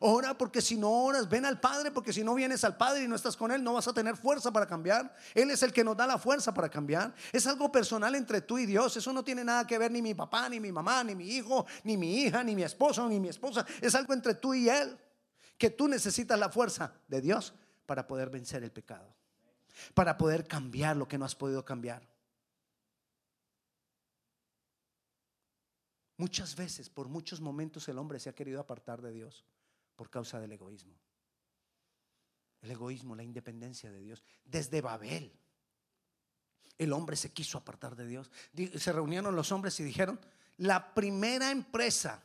Ora 0.00 0.36
porque 0.36 0.60
si 0.60 0.76
no 0.76 0.90
oras, 0.90 1.28
ven 1.28 1.46
al 1.46 1.58
Padre, 1.58 1.90
porque 1.90 2.12
si 2.12 2.22
no 2.22 2.34
vienes 2.34 2.64
al 2.64 2.76
Padre 2.76 3.04
y 3.04 3.08
no 3.08 3.16
estás 3.16 3.36
con 3.36 3.50
Él, 3.50 3.62
no 3.62 3.74
vas 3.74 3.88
a 3.88 3.94
tener 3.94 4.16
fuerza 4.16 4.52
para 4.52 4.66
cambiar. 4.66 5.14
Él 5.34 5.50
es 5.50 5.62
el 5.62 5.72
que 5.72 5.82
nos 5.82 5.96
da 5.96 6.06
la 6.06 6.18
fuerza 6.18 6.52
para 6.52 6.68
cambiar. 6.68 7.14
Es 7.32 7.46
algo 7.46 7.72
personal 7.72 8.14
entre 8.14 8.42
tú 8.42 8.58
y 8.58 8.66
Dios. 8.66 8.96
Eso 8.96 9.12
no 9.12 9.24
tiene 9.24 9.42
nada 9.42 9.66
que 9.66 9.78
ver 9.78 9.90
ni 9.90 10.02
mi 10.02 10.14
papá, 10.14 10.48
ni 10.48 10.60
mi 10.60 10.70
mamá, 10.70 11.02
ni 11.02 11.14
mi 11.14 11.28
hijo, 11.28 11.66
ni 11.84 11.96
mi 11.96 12.22
hija, 12.22 12.44
ni 12.44 12.54
mi 12.54 12.62
esposo, 12.62 13.08
ni 13.08 13.18
mi 13.18 13.28
esposa. 13.28 13.64
Es 13.80 13.94
algo 13.94 14.12
entre 14.12 14.34
tú 14.34 14.52
y 14.54 14.68
Él. 14.68 14.98
Que 15.56 15.70
tú 15.70 15.88
necesitas 15.88 16.38
la 16.38 16.50
fuerza 16.50 16.92
de 17.08 17.22
Dios 17.22 17.54
para 17.86 18.06
poder 18.06 18.28
vencer 18.28 18.62
el 18.62 18.72
pecado. 18.72 19.14
Para 19.94 20.18
poder 20.18 20.46
cambiar 20.46 20.96
lo 20.96 21.08
que 21.08 21.16
no 21.16 21.24
has 21.24 21.34
podido 21.34 21.64
cambiar. 21.64 22.06
Muchas 26.18 26.54
veces, 26.54 26.90
por 26.90 27.08
muchos 27.08 27.40
momentos, 27.40 27.88
el 27.88 27.98
hombre 27.98 28.18
se 28.18 28.28
ha 28.28 28.34
querido 28.34 28.60
apartar 28.60 29.00
de 29.00 29.12
Dios 29.12 29.44
por 29.96 30.10
causa 30.10 30.38
del 30.38 30.52
egoísmo. 30.52 30.94
El 32.60 32.70
egoísmo, 32.70 33.16
la 33.16 33.22
independencia 33.22 33.90
de 33.90 34.00
Dios. 34.00 34.22
Desde 34.44 34.80
Babel, 34.80 35.32
el 36.78 36.92
hombre 36.92 37.16
se 37.16 37.32
quiso 37.32 37.58
apartar 37.58 37.96
de 37.96 38.06
Dios. 38.06 38.30
Se 38.76 38.92
reunieron 38.92 39.34
los 39.34 39.50
hombres 39.52 39.78
y 39.80 39.84
dijeron, 39.84 40.20
la 40.58 40.94
primera 40.94 41.50
empresa, 41.50 42.22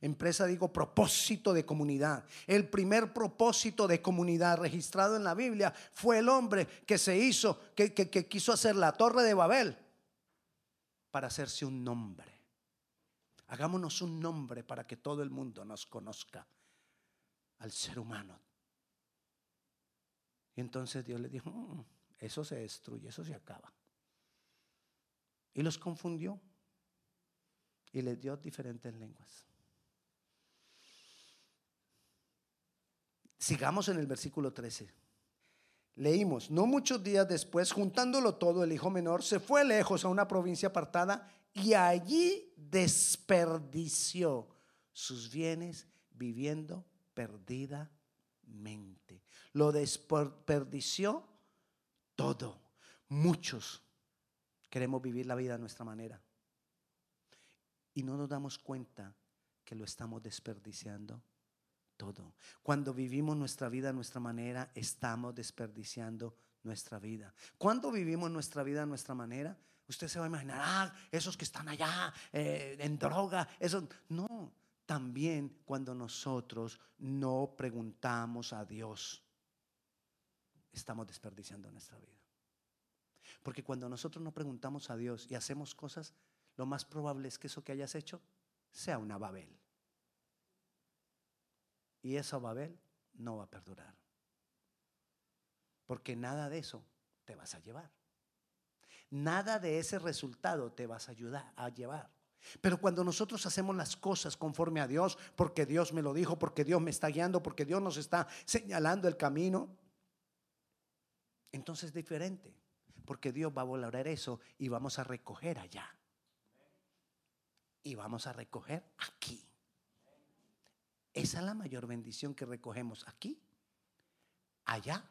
empresa 0.00 0.46
digo 0.46 0.72
propósito 0.72 1.52
de 1.52 1.64
comunidad, 1.64 2.24
el 2.46 2.68
primer 2.68 3.12
propósito 3.12 3.86
de 3.86 4.02
comunidad 4.02 4.58
registrado 4.58 5.16
en 5.16 5.24
la 5.24 5.34
Biblia 5.34 5.72
fue 5.92 6.18
el 6.18 6.28
hombre 6.28 6.66
que 6.86 6.98
se 6.98 7.16
hizo, 7.16 7.60
que, 7.74 7.94
que 7.94 8.28
quiso 8.28 8.52
hacer 8.52 8.76
la 8.76 8.92
torre 8.92 9.22
de 9.22 9.34
Babel 9.34 9.78
para 11.10 11.28
hacerse 11.28 11.64
un 11.64 11.84
nombre. 11.84 12.32
Hagámonos 13.48 14.02
un 14.02 14.18
nombre 14.18 14.64
para 14.64 14.86
que 14.86 14.96
todo 14.96 15.22
el 15.22 15.30
mundo 15.30 15.64
nos 15.64 15.86
conozca 15.86 16.46
al 17.58 17.72
ser 17.72 17.98
humano. 17.98 18.38
Y 20.56 20.60
entonces 20.60 21.04
Dios 21.04 21.20
le 21.20 21.28
dijo, 21.28 21.50
mm, 21.50 21.84
eso 22.18 22.44
se 22.44 22.56
destruye, 22.56 23.08
eso 23.08 23.24
se 23.24 23.34
acaba. 23.34 23.72
Y 25.52 25.62
los 25.62 25.78
confundió 25.78 26.40
y 27.92 28.02
les 28.02 28.20
dio 28.20 28.36
diferentes 28.36 28.92
lenguas. 28.94 29.46
Sigamos 33.38 33.88
en 33.88 33.98
el 33.98 34.06
versículo 34.06 34.52
13. 34.52 34.90
Leímos, 35.96 36.50
no 36.50 36.66
muchos 36.66 37.02
días 37.04 37.28
después, 37.28 37.70
juntándolo 37.70 38.34
todo, 38.36 38.64
el 38.64 38.72
hijo 38.72 38.90
menor 38.90 39.22
se 39.22 39.38
fue 39.38 39.64
lejos 39.64 40.04
a 40.04 40.08
una 40.08 40.26
provincia 40.26 40.70
apartada 40.70 41.30
y 41.52 41.74
allí 41.74 42.52
desperdició 42.56 44.48
sus 44.92 45.30
bienes 45.30 45.86
viviendo 46.10 46.84
perdidamente. 47.14 49.22
Lo 49.52 49.72
desperdició 49.72 51.26
todo. 52.14 52.60
Muchos 53.08 53.82
queremos 54.68 55.00
vivir 55.00 55.26
la 55.26 55.34
vida 55.34 55.54
a 55.54 55.58
nuestra 55.58 55.84
manera. 55.84 56.20
Y 57.94 58.02
no 58.02 58.16
nos 58.16 58.28
damos 58.28 58.58
cuenta 58.58 59.14
que 59.64 59.74
lo 59.74 59.84
estamos 59.84 60.22
desperdiciando 60.22 61.22
todo. 61.96 62.34
Cuando 62.62 62.92
vivimos 62.92 63.36
nuestra 63.36 63.68
vida 63.68 63.90
a 63.90 63.92
nuestra 63.92 64.20
manera, 64.20 64.70
estamos 64.74 65.34
desperdiciando 65.34 66.36
nuestra 66.64 66.98
vida. 66.98 67.32
Cuando 67.56 67.92
vivimos 67.92 68.30
nuestra 68.30 68.62
vida 68.62 68.82
a 68.82 68.86
nuestra 68.86 69.14
manera, 69.14 69.56
usted 69.86 70.08
se 70.08 70.18
va 70.18 70.26
a 70.26 70.28
imaginar, 70.28 70.60
ah, 70.60 70.94
esos 71.10 71.36
que 71.36 71.44
están 71.44 71.68
allá 71.68 72.12
eh, 72.32 72.76
en 72.80 72.98
droga, 72.98 73.48
esos. 73.60 73.84
No, 74.08 74.52
también 74.86 75.60
cuando 75.64 75.94
nosotros 75.94 76.80
no 76.98 77.54
preguntamos 77.56 78.52
a 78.52 78.64
Dios, 78.64 79.22
estamos 80.72 81.06
desperdiciando 81.06 81.70
nuestra 81.70 81.98
vida. 81.98 82.12
Porque 83.42 83.64
cuando 83.64 83.88
nosotros 83.88 84.22
no 84.22 84.32
preguntamos 84.32 84.90
a 84.90 84.96
Dios 84.96 85.26
y 85.30 85.34
hacemos 85.34 85.74
cosas, 85.74 86.14
lo 86.56 86.66
más 86.66 86.84
probable 86.84 87.28
es 87.28 87.38
que 87.38 87.46
eso 87.46 87.64
que 87.64 87.72
hayas 87.72 87.94
hecho 87.94 88.20
sea 88.70 88.98
una 88.98 89.18
Babel. 89.18 89.58
Y 92.02 92.16
esa 92.16 92.38
Babel 92.38 92.78
no 93.14 93.36
va 93.36 93.44
a 93.44 93.50
perdurar. 93.50 93.94
Porque 95.86 96.16
nada 96.16 96.48
de 96.48 96.58
eso 96.58 96.84
te 97.24 97.34
vas 97.34 97.54
a 97.54 97.60
llevar. 97.60 97.90
Nada 99.10 99.58
de 99.58 99.78
ese 99.78 99.98
resultado 99.98 100.72
te 100.72 100.86
vas 100.86 101.08
a 101.08 101.12
ayudar 101.12 101.52
a 101.56 101.68
llevar. 101.68 102.13
Pero 102.60 102.78
cuando 102.78 103.04
nosotros 103.04 103.44
hacemos 103.46 103.74
las 103.76 103.96
cosas 103.96 104.36
conforme 104.36 104.80
a 104.80 104.86
Dios, 104.86 105.18
porque 105.36 105.66
Dios 105.66 105.92
me 105.92 106.02
lo 106.02 106.12
dijo, 106.12 106.38
porque 106.38 106.64
Dios 106.64 106.80
me 106.80 106.90
está 106.90 107.08
guiando, 107.08 107.42
porque 107.42 107.64
Dios 107.64 107.80
nos 107.80 107.96
está 107.96 108.26
señalando 108.44 109.08
el 109.08 109.16
camino, 109.16 109.76
entonces 111.52 111.88
es 111.88 111.94
diferente, 111.94 112.54
porque 113.04 113.32
Dios 113.32 113.52
va 113.56 113.62
a 113.62 113.66
valorar 113.66 114.08
eso 114.08 114.40
y 114.58 114.68
vamos 114.68 114.98
a 114.98 115.04
recoger 115.04 115.58
allá. 115.58 115.88
Y 117.82 117.94
vamos 117.94 118.26
a 118.26 118.32
recoger 118.32 118.84
aquí. 118.98 119.46
Esa 121.12 121.38
es 121.38 121.44
la 121.44 121.54
mayor 121.54 121.86
bendición 121.86 122.34
que 122.34 122.44
recogemos 122.44 123.06
aquí, 123.06 123.40
allá. 124.64 125.08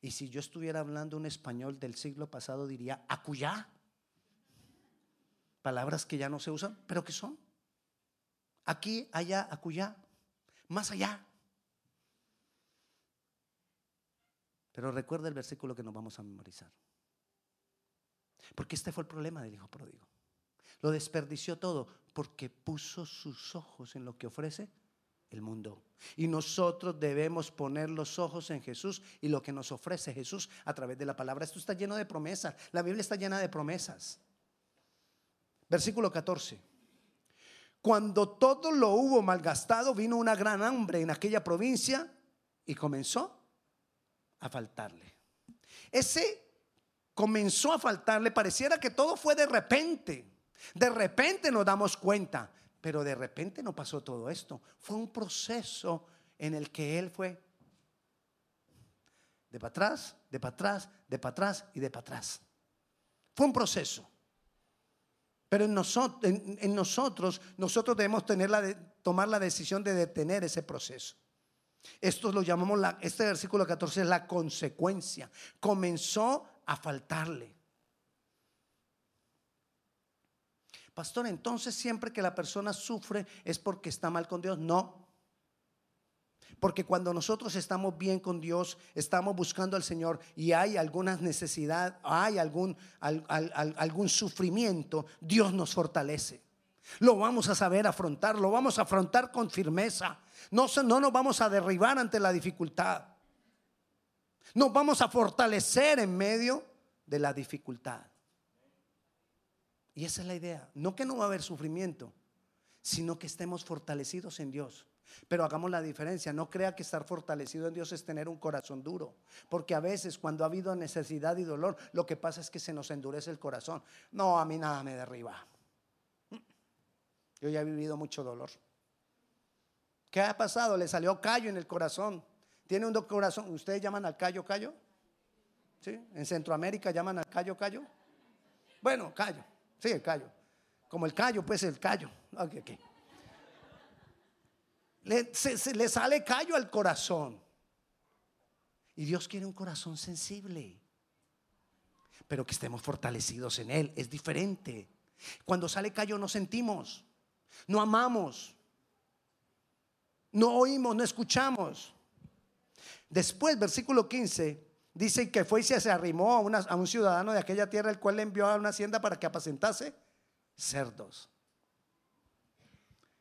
Y 0.00 0.12
si 0.12 0.30
yo 0.30 0.40
estuviera 0.40 0.80
hablando 0.80 1.16
un 1.16 1.26
español 1.26 1.78
del 1.78 1.96
siglo 1.96 2.30
pasado, 2.30 2.66
diría 2.66 3.04
acuyá 3.08 3.68
palabras 5.68 6.06
que 6.06 6.16
ya 6.16 6.30
no 6.30 6.38
se 6.38 6.50
usan, 6.50 6.78
pero 6.86 7.04
que 7.04 7.12
son. 7.12 7.38
Aquí, 8.64 9.06
allá, 9.12 9.46
acullá, 9.50 9.94
más 10.68 10.90
allá. 10.90 11.22
Pero 14.72 14.90
recuerda 14.90 15.28
el 15.28 15.34
versículo 15.34 15.74
que 15.74 15.82
nos 15.82 15.92
vamos 15.92 16.18
a 16.18 16.22
memorizar. 16.22 16.72
Porque 18.54 18.76
este 18.76 18.92
fue 18.92 19.02
el 19.02 19.08
problema 19.08 19.42
del 19.42 19.52
hijo 19.52 19.68
pródigo. 19.68 20.08
Lo 20.80 20.90
desperdició 20.90 21.58
todo 21.58 21.86
porque 22.14 22.48
puso 22.48 23.04
sus 23.04 23.54
ojos 23.54 23.94
en 23.94 24.06
lo 24.06 24.16
que 24.16 24.26
ofrece 24.26 24.70
el 25.28 25.42
mundo. 25.42 25.84
Y 26.16 26.28
nosotros 26.28 26.98
debemos 26.98 27.50
poner 27.50 27.90
los 27.90 28.18
ojos 28.18 28.50
en 28.50 28.62
Jesús 28.62 29.02
y 29.20 29.28
lo 29.28 29.42
que 29.42 29.52
nos 29.52 29.70
ofrece 29.70 30.14
Jesús 30.14 30.48
a 30.64 30.72
través 30.72 30.96
de 30.96 31.04
la 31.04 31.14
palabra. 31.14 31.44
Esto 31.44 31.58
está 31.58 31.74
lleno 31.74 31.94
de 31.94 32.06
promesas. 32.06 32.54
La 32.72 32.80
Biblia 32.80 33.02
está 33.02 33.16
llena 33.16 33.38
de 33.38 33.50
promesas. 33.50 34.18
Versículo 35.68 36.10
14. 36.10 36.60
Cuando 37.80 38.28
todo 38.28 38.72
lo 38.72 38.90
hubo 38.90 39.22
malgastado, 39.22 39.94
vino 39.94 40.16
una 40.16 40.34
gran 40.34 40.62
hambre 40.62 41.00
en 41.00 41.10
aquella 41.10 41.44
provincia 41.44 42.12
y 42.66 42.74
comenzó 42.74 43.40
a 44.40 44.48
faltarle. 44.48 45.14
Ese 45.90 46.44
comenzó 47.14 47.72
a 47.72 47.78
faltarle, 47.78 48.30
pareciera 48.30 48.78
que 48.78 48.90
todo 48.90 49.16
fue 49.16 49.34
de 49.34 49.46
repente. 49.46 50.30
De 50.74 50.90
repente 50.90 51.50
nos 51.50 51.64
damos 51.64 51.96
cuenta, 51.96 52.50
pero 52.80 53.04
de 53.04 53.14
repente 53.14 53.62
no 53.62 53.74
pasó 53.74 54.02
todo 54.02 54.28
esto. 54.28 54.60
Fue 54.78 54.96
un 54.96 55.12
proceso 55.12 56.06
en 56.36 56.54
el 56.54 56.70
que 56.70 56.98
él 56.98 57.10
fue 57.10 57.42
de 59.50 59.58
para 59.58 59.70
atrás, 59.70 60.16
de 60.30 60.38
para 60.38 60.54
atrás, 60.54 60.88
de 61.08 61.18
para 61.18 61.30
atrás 61.30 61.64
y 61.74 61.80
de 61.80 61.90
para 61.90 62.00
atrás. 62.00 62.40
Fue 63.34 63.46
un 63.46 63.52
proceso. 63.52 64.08
Pero 65.48 65.64
en, 65.64 65.74
nosotros, 65.74 67.40
nosotros 67.56 67.96
debemos 67.96 68.26
tener 68.26 68.50
la 68.50 68.62
tomar 69.08 69.28
la 69.28 69.38
decisión 69.38 69.82
de 69.82 69.94
detener 69.94 70.44
ese 70.44 70.62
proceso. 70.62 71.16
Esto 71.98 72.30
lo 72.30 72.42
llamamos, 72.42 72.78
la, 72.78 72.98
este 73.00 73.24
versículo 73.24 73.66
14 73.66 74.02
es 74.02 74.06
la 74.06 74.26
consecuencia. 74.26 75.30
Comenzó 75.58 76.44
a 76.66 76.76
faltarle. 76.76 77.54
Pastor, 80.92 81.26
entonces 81.28 81.74
siempre 81.74 82.12
que 82.12 82.20
la 82.20 82.34
persona 82.34 82.74
sufre 82.74 83.26
es 83.44 83.58
porque 83.58 83.88
está 83.88 84.10
mal 84.10 84.28
con 84.28 84.42
Dios. 84.42 84.58
No. 84.58 85.07
Porque 86.60 86.84
cuando 86.84 87.14
nosotros 87.14 87.54
estamos 87.54 87.96
bien 87.96 88.18
con 88.18 88.40
Dios, 88.40 88.78
estamos 88.94 89.36
buscando 89.36 89.76
al 89.76 89.82
Señor 89.82 90.18
y 90.34 90.52
hay 90.52 90.76
alguna 90.76 91.16
necesidad, 91.16 91.98
hay 92.02 92.38
algún, 92.38 92.76
algún 93.00 94.08
sufrimiento, 94.08 95.06
Dios 95.20 95.52
nos 95.52 95.74
fortalece. 95.74 96.42
Lo 97.00 97.16
vamos 97.16 97.48
a 97.48 97.54
saber 97.54 97.86
afrontar, 97.86 98.38
lo 98.38 98.50
vamos 98.50 98.78
a 98.78 98.82
afrontar 98.82 99.30
con 99.30 99.50
firmeza. 99.50 100.18
No, 100.50 100.66
no 100.84 101.00
nos 101.00 101.12
vamos 101.12 101.40
a 101.40 101.48
derribar 101.48 101.98
ante 101.98 102.18
la 102.18 102.32
dificultad. 102.32 103.04
Nos 104.54 104.72
vamos 104.72 105.00
a 105.02 105.08
fortalecer 105.08 105.98
en 106.00 106.16
medio 106.16 106.64
de 107.06 107.18
la 107.18 107.32
dificultad. 107.32 108.00
Y 109.94 110.04
esa 110.04 110.22
es 110.22 110.26
la 110.26 110.34
idea. 110.34 110.68
No 110.74 110.96
que 110.96 111.04
no 111.04 111.16
va 111.16 111.24
a 111.24 111.26
haber 111.28 111.42
sufrimiento, 111.42 112.12
sino 112.80 113.18
que 113.18 113.26
estemos 113.26 113.64
fortalecidos 113.64 114.40
en 114.40 114.50
Dios. 114.50 114.87
Pero 115.28 115.44
hagamos 115.44 115.70
la 115.70 115.82
diferencia. 115.82 116.32
No 116.32 116.48
crea 116.48 116.74
que 116.74 116.82
estar 116.82 117.04
fortalecido 117.04 117.68
en 117.68 117.74
Dios 117.74 117.92
es 117.92 118.04
tener 118.04 118.28
un 118.28 118.38
corazón 118.38 118.82
duro. 118.82 119.14
Porque 119.48 119.74
a 119.74 119.80
veces 119.80 120.18
cuando 120.18 120.44
ha 120.44 120.46
habido 120.46 120.74
necesidad 120.74 121.36
y 121.36 121.44
dolor, 121.44 121.76
lo 121.92 122.06
que 122.06 122.16
pasa 122.16 122.40
es 122.40 122.50
que 122.50 122.58
se 122.58 122.72
nos 122.72 122.90
endurece 122.90 123.30
el 123.30 123.38
corazón. 123.38 123.82
No, 124.12 124.38
a 124.38 124.44
mí 124.44 124.58
nada 124.58 124.82
me 124.82 124.94
derriba. 124.94 125.46
Yo 127.40 127.48
ya 127.48 127.60
he 127.60 127.64
vivido 127.64 127.96
mucho 127.96 128.24
dolor. 128.24 128.50
¿Qué 130.10 130.20
ha 130.20 130.36
pasado? 130.36 130.76
Le 130.76 130.88
salió 130.88 131.20
callo 131.20 131.50
en 131.50 131.56
el 131.56 131.66
corazón. 131.66 132.24
Tiene 132.66 132.86
un 132.86 132.92
corazón. 132.92 133.52
¿Ustedes 133.52 133.80
llaman 133.80 134.04
al 134.04 134.16
callo 134.16 134.44
callo? 134.44 134.74
¿Sí? 135.80 135.90
En 136.14 136.26
Centroamérica 136.26 136.90
llaman 136.90 137.18
al 137.18 137.26
callo 137.26 137.56
callo. 137.56 137.82
Bueno, 138.80 139.12
callo. 139.14 139.44
Sí, 139.78 139.90
el 139.90 140.02
callo. 140.02 140.30
Como 140.88 141.06
el 141.06 141.14
callo, 141.14 141.44
pues 141.44 141.62
el 141.62 141.78
callo. 141.78 142.10
Le, 145.08 145.32
le 145.74 145.88
sale 145.88 146.22
callo 146.22 146.54
al 146.54 146.68
corazón. 146.68 147.40
Y 148.94 149.06
Dios 149.06 149.26
quiere 149.26 149.46
un 149.46 149.54
corazón 149.54 149.96
sensible. 149.96 150.78
Pero 152.26 152.44
que 152.44 152.52
estemos 152.52 152.82
fortalecidos 152.82 153.58
en 153.58 153.70
Él. 153.70 153.92
Es 153.96 154.10
diferente. 154.10 154.86
Cuando 155.46 155.66
sale 155.66 155.94
callo 155.94 156.18
no 156.18 156.28
sentimos. 156.28 157.06
No 157.66 157.80
amamos. 157.80 158.54
No 160.30 160.52
oímos, 160.56 160.94
no 160.94 161.02
escuchamos. 161.02 161.94
Después, 163.08 163.58
versículo 163.58 164.10
15, 164.10 164.62
dice 164.92 165.30
que 165.30 165.46
fue 165.46 165.60
y 165.60 165.62
se 165.62 165.90
arrimó 165.90 166.36
a, 166.36 166.58
a 166.58 166.76
un 166.76 166.86
ciudadano 166.86 167.32
de 167.32 167.38
aquella 167.38 167.70
tierra, 167.70 167.90
el 167.90 167.98
cual 167.98 168.16
le 168.16 168.22
envió 168.24 168.46
a 168.46 168.56
una 168.56 168.68
hacienda 168.68 169.00
para 169.00 169.18
que 169.18 169.24
apacentase 169.24 169.94
cerdos. 170.54 171.30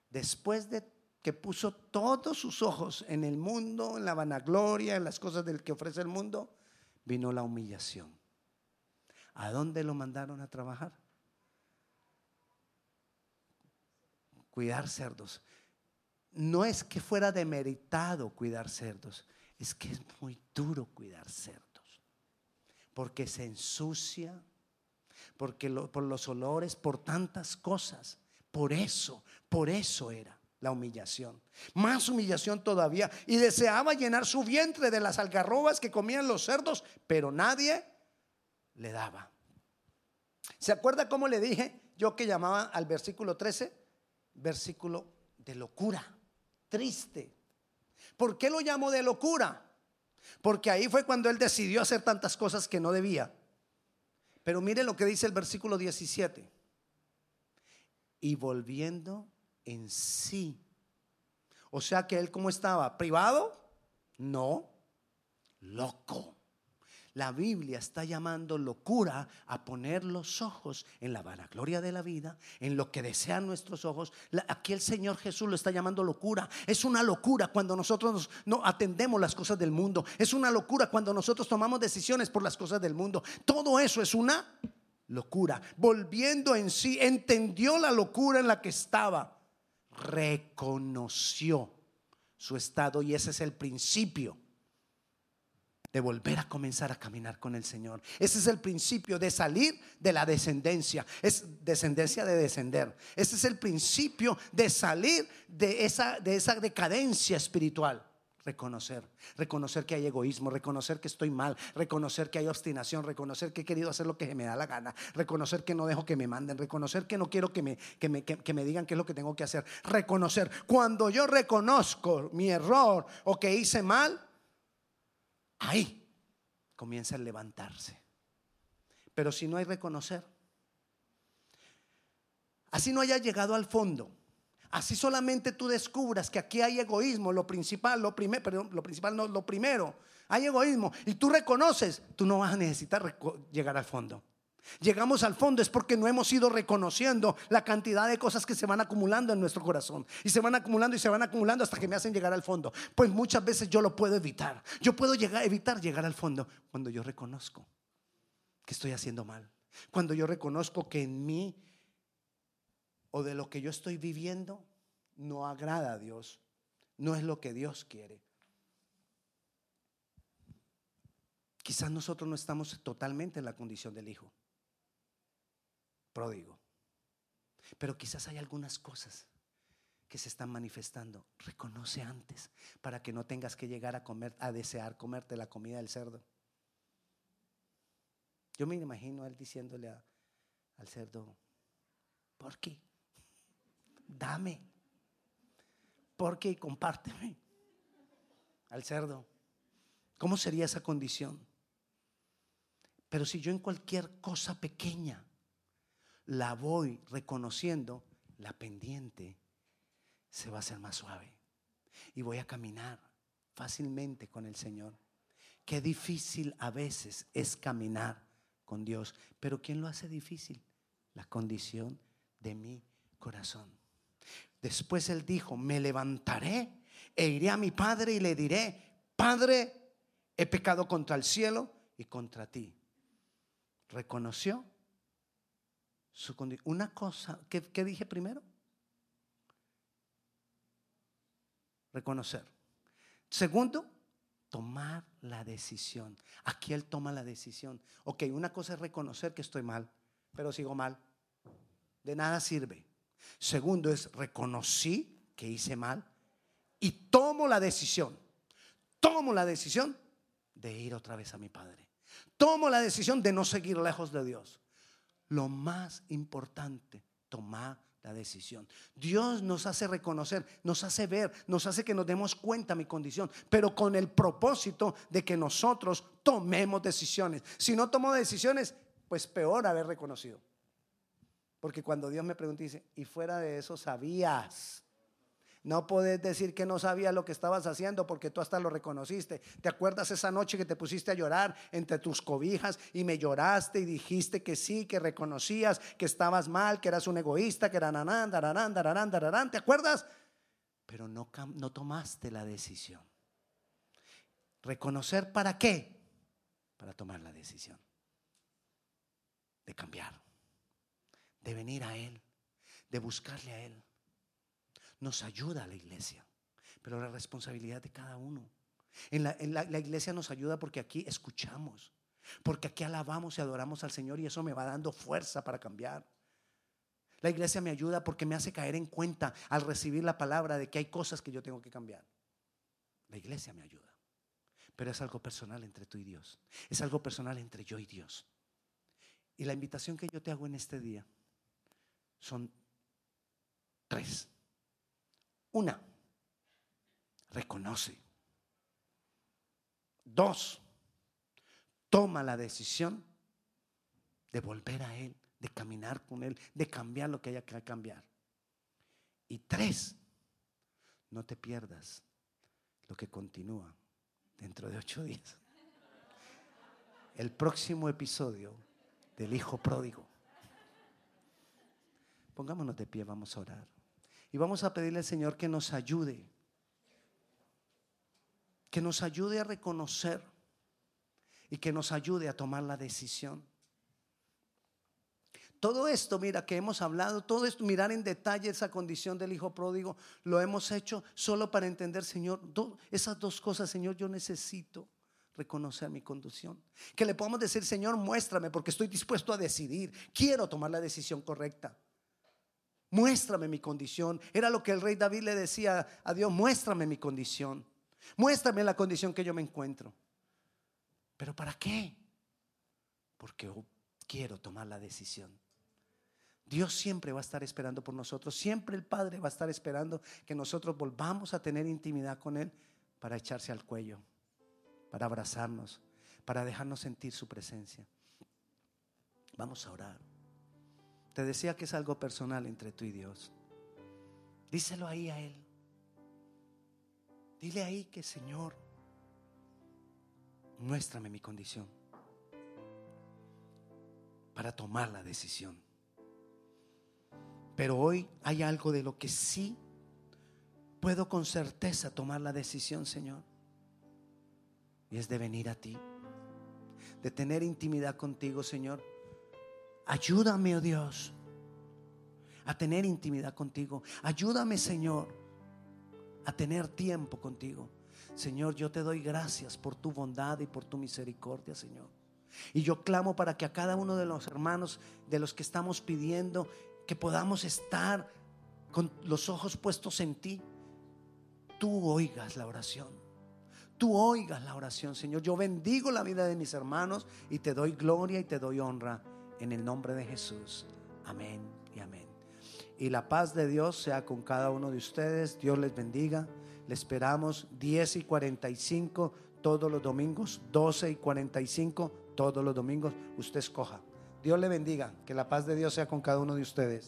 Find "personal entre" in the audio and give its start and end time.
335.19-335.85, 337.01-337.63, 431.99-432.71